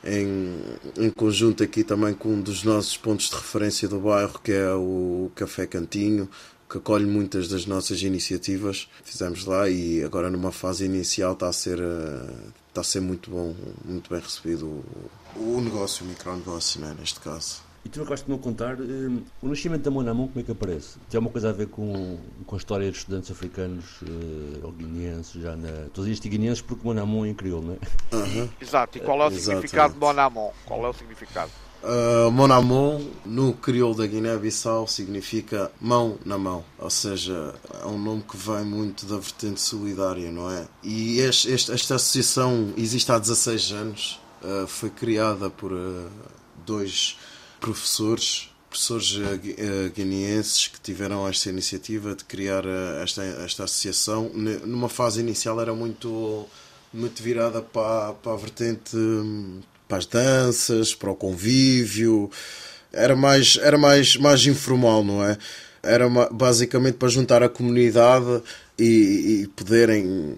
em, 0.03 0.59
em 0.97 1.09
conjunto 1.09 1.63
aqui 1.63 1.83
também 1.83 2.13
com 2.13 2.29
um 2.29 2.41
dos 2.41 2.63
nossos 2.63 2.95
pontos 2.97 3.29
de 3.29 3.35
referência 3.35 3.87
do 3.87 3.99
bairro, 3.99 4.39
que 4.43 4.51
é 4.51 4.71
o 4.73 5.31
Café 5.35 5.65
Cantinho, 5.65 6.29
que 6.69 6.77
acolhe 6.77 7.05
muitas 7.05 7.47
das 7.47 7.65
nossas 7.65 8.01
iniciativas. 8.01 8.87
Fizemos 9.03 9.45
lá 9.45 9.69
e 9.69 10.03
agora 10.03 10.29
numa 10.29 10.51
fase 10.51 10.85
inicial 10.85 11.33
está 11.33 11.47
a 11.49 11.53
ser, 11.53 11.79
eh, 11.79 12.33
está 12.69 12.81
a 12.81 12.83
ser 12.83 12.99
muito 12.99 13.31
bom, 13.31 13.55
muito 13.85 14.09
bem 14.09 14.19
recebido 14.19 14.65
o, 14.65 15.55
o 15.57 15.61
negócio, 15.61 16.05
o 16.05 16.09
micronegócio, 16.09 16.81
né, 16.81 16.95
neste 16.99 17.19
caso. 17.19 17.66
E 17.87 17.89
tu 17.89 18.01
acabaste 18.01 18.25
de 18.25 18.31
não 18.33 18.37
contar, 18.37 18.77
um, 18.81 19.23
o 19.41 19.47
nascimento 19.47 19.83
da 19.83 19.89
Monamon, 19.89 20.27
como 20.27 20.41
é 20.41 20.43
que 20.43 20.51
aparece? 20.51 20.97
Tem 21.09 21.17
alguma 21.17 21.31
coisa 21.31 21.51
a 21.51 21.53
ver 21.53 21.67
com, 21.67 22.17
com 22.45 22.55
a 22.55 22.57
história 22.57 22.89
dos 22.89 22.99
estudantes 22.99 23.31
africanos 23.31 24.01
uh, 24.01 24.65
ou 24.65 24.73
guineenses, 24.73 25.41
já 25.41 25.55
na... 25.55 25.85
Estou 25.85 26.03
a 26.03 26.07
dizer 26.07 26.27
guineenses 26.27 26.59
porque 26.59 26.85
Monamon 26.85 27.23
é 27.23 27.29
em 27.29 27.33
crioulo, 27.33 27.65
não 27.65 27.73
é? 27.75 28.15
Uhum. 28.17 28.49
Exato, 28.59 28.97
e 28.97 28.99
qual 28.99 29.21
é 29.21 29.27
o 29.27 29.31
significado 29.31 29.93
de 29.93 29.99
Monamon? 30.01 30.51
Qual 30.65 30.85
é 30.85 30.89
o 30.89 30.91
significado? 30.91 31.49
Uh, 31.81 32.29
Monamon, 32.29 32.99
no 33.25 33.53
crioulo 33.53 33.95
da 33.95 34.05
Guiné-Bissau, 34.05 34.85
significa 34.85 35.71
mão 35.79 36.17
na 36.25 36.37
mão, 36.37 36.65
ou 36.77 36.89
seja, 36.89 37.55
é 37.81 37.85
um 37.85 37.97
nome 37.97 38.21
que 38.29 38.35
vem 38.35 38.65
muito 38.65 39.05
da 39.05 39.15
vertente 39.15 39.61
solidária, 39.61 40.29
não 40.29 40.51
é? 40.51 40.67
E 40.83 41.19
este, 41.19 41.49
este, 41.53 41.71
esta 41.71 41.95
associação 41.95 42.73
existe 42.75 43.09
há 43.13 43.17
16 43.17 43.71
anos, 43.71 44.19
uh, 44.43 44.67
foi 44.67 44.89
criada 44.89 45.49
por 45.49 45.71
uh, 45.71 46.09
dois 46.65 47.15
professores, 47.59 48.49
professores 48.69 49.15
uh, 49.15 49.91
guineenses 49.93 50.67
que 50.67 50.79
tiveram 50.79 51.27
esta 51.27 51.49
iniciativa 51.49 52.15
de 52.15 52.23
criar 52.23 52.65
uh, 52.65 53.01
esta, 53.03 53.23
esta 53.23 53.63
associação. 53.63 54.29
Numa 54.33 54.89
fase 54.89 55.19
inicial 55.19 55.59
era 55.61 55.73
muito, 55.73 56.45
muito 56.93 57.21
virada 57.21 57.61
para, 57.61 58.13
para 58.13 58.33
a 58.33 58.35
vertente 58.35 58.95
hum, 58.95 59.61
para 59.87 59.97
as 59.97 60.05
danças, 60.05 60.93
para 60.93 61.11
o 61.11 61.15
convívio. 61.15 62.29
Era 62.91 63.15
mais, 63.15 63.57
era 63.61 63.77
mais, 63.77 64.17
mais 64.17 64.45
informal, 64.45 65.03
não 65.03 65.23
é? 65.23 65.37
Era 65.81 66.09
basicamente 66.31 66.95
para 66.95 67.07
juntar 67.07 67.43
a 67.43 67.49
comunidade 67.49 68.41
e, 68.77 69.43
e 69.43 69.47
poderem 69.55 70.35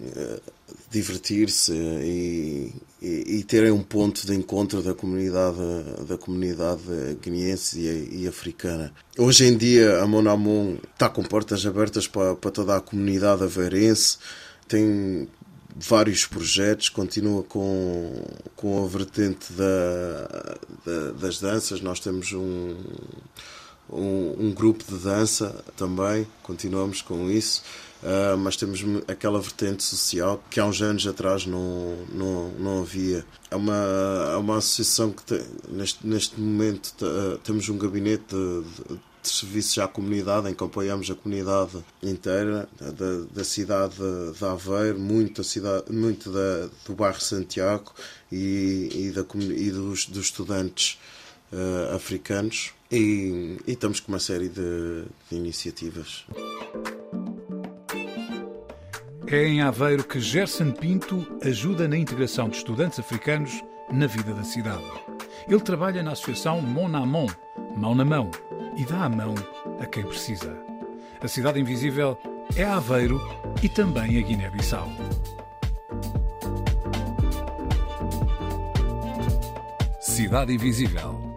divertir-se 0.90 1.72
e, 1.72 2.74
e, 3.02 3.38
e, 3.38 3.44
terem 3.44 3.72
um 3.72 3.84
ponto 3.84 4.26
de 4.26 4.34
encontro 4.36 4.82
da 4.82 4.94
comunidade 4.94 5.58
da 6.08 6.18
comunidade 6.18 6.82
guineense 7.22 7.80
e, 7.80 8.24
e 8.24 8.28
africana. 8.28 8.92
Hoje 9.18 9.46
em 9.46 9.56
dia 9.56 10.02
a 10.02 10.08
Monamon 10.08 10.78
está 10.92 11.08
com 11.08 11.24
portas 11.24 11.66
abertas 11.66 12.08
para, 12.08 12.36
para 12.36 12.52
toda 12.52 12.76
a 12.76 12.82
comunidade 12.82 13.44
aveirense, 13.44 14.18
tem 14.68 15.28
vários 15.76 16.26
projetos, 16.26 16.90
continua 16.90 17.44
com, 17.44 18.26
com 18.56 18.84
a 18.84 18.88
vertente 18.88 19.54
da, 19.54 20.58
da, 20.86 21.12
das 21.12 21.40
danças, 21.40 21.82
nós 21.82 22.00
temos 22.00 22.34
um, 22.34 22.76
um, 23.92 24.36
um 24.40 24.54
grupo 24.54 24.84
de 24.84 24.98
dança 25.04 25.64
também, 25.76 26.28
continuamos 26.44 27.02
com 27.02 27.30
isso. 27.30 27.64
Uh, 28.02 28.38
mas 28.38 28.56
temos 28.56 28.82
aquela 29.10 29.42
vertente 29.42 29.84
social 29.84 30.42
que 30.50 30.58
há 30.58 30.66
uns 30.66 30.82
anos 30.82 31.06
atrás 31.06 31.46
não, 31.46 31.98
não, 32.14 32.50
não 32.52 32.82
havia. 32.82 33.26
É 33.52 33.56
uma, 33.58 33.76
é 34.32 34.38
uma 34.38 34.58
associação 34.58 35.12
que 35.12 35.22
tem, 35.24 35.42
neste, 35.68 36.08
neste 36.08 36.40
momento 36.40 36.96
uh, 37.02 37.38
temos 37.40 37.68
um 37.68 37.78
gabinete 37.78 38.24
de, 38.34 38.62
de, 38.62 39.00
de, 39.22 39.30
serviços 39.30 39.78
à 39.80 39.88
comunidade 39.88 40.50
em 40.50 40.54
que 40.54 40.64
apoiamos 40.64 41.12
a 41.12 41.16
comunidade 41.16 41.84
inteira 42.02 42.70
da, 42.80 43.26
da 43.34 43.44
cidade 43.44 43.96
de 43.98 44.46
Aveiro, 44.46 44.98
muito, 44.98 45.42
da 45.42 45.44
cidade, 45.44 45.92
muito 45.92 46.32
da, 46.32 46.70
do 46.86 46.96
bairro 46.96 47.20
Santiago 47.20 47.94
e, 48.32 48.90
e, 48.94 49.12
da, 49.12 49.26
e 49.54 49.72
dos, 49.72 50.06
dos 50.06 50.28
estudantes 50.28 50.98
uh, 51.52 51.94
africanos. 51.94 52.72
E, 52.92 53.58
e, 53.68 53.72
estamos 53.72 54.00
com 54.00 54.12
uma 54.12 54.20
série 54.20 54.50
de, 54.50 55.06
de 55.30 55.36
iniciativas. 55.36 56.26
É 59.28 59.48
em 59.48 59.62
Aveiro 59.62 60.04
que 60.04 60.20
Gerson 60.20 60.72
Pinto 60.72 61.24
ajuda 61.44 61.88
na 61.88 61.96
integração 61.96 62.50
de 62.50 62.58
estudantes 62.58 63.00
africanos 63.00 63.64
na 63.92 64.08
vida 64.08 64.34
da 64.34 64.44
cidade. 64.44 64.84
Ele 65.48 65.60
trabalha 65.60 66.02
na 66.02 66.14
associação 66.14 66.62
Mão 66.62 66.88
na 66.88 67.06
Mão, 67.06 67.28
Mão 67.78 67.94
na 67.94 68.04
Mão, 68.04 68.32
e 68.76 68.84
dá 68.86 69.06
a 69.06 69.10
mão 69.10 69.36
a 69.80 69.86
quem 69.86 70.04
precisa. 70.04 70.58
A 71.22 71.28
cidade 71.28 71.60
invisível 71.60 72.18
é 72.56 72.64
Aveiro 72.64 73.22
e 73.62 73.70
também 73.70 74.18
a 74.18 74.22
Guiné-Bissau. 74.22 74.90
Cidade 80.02 80.54
Invisível, 80.54 81.29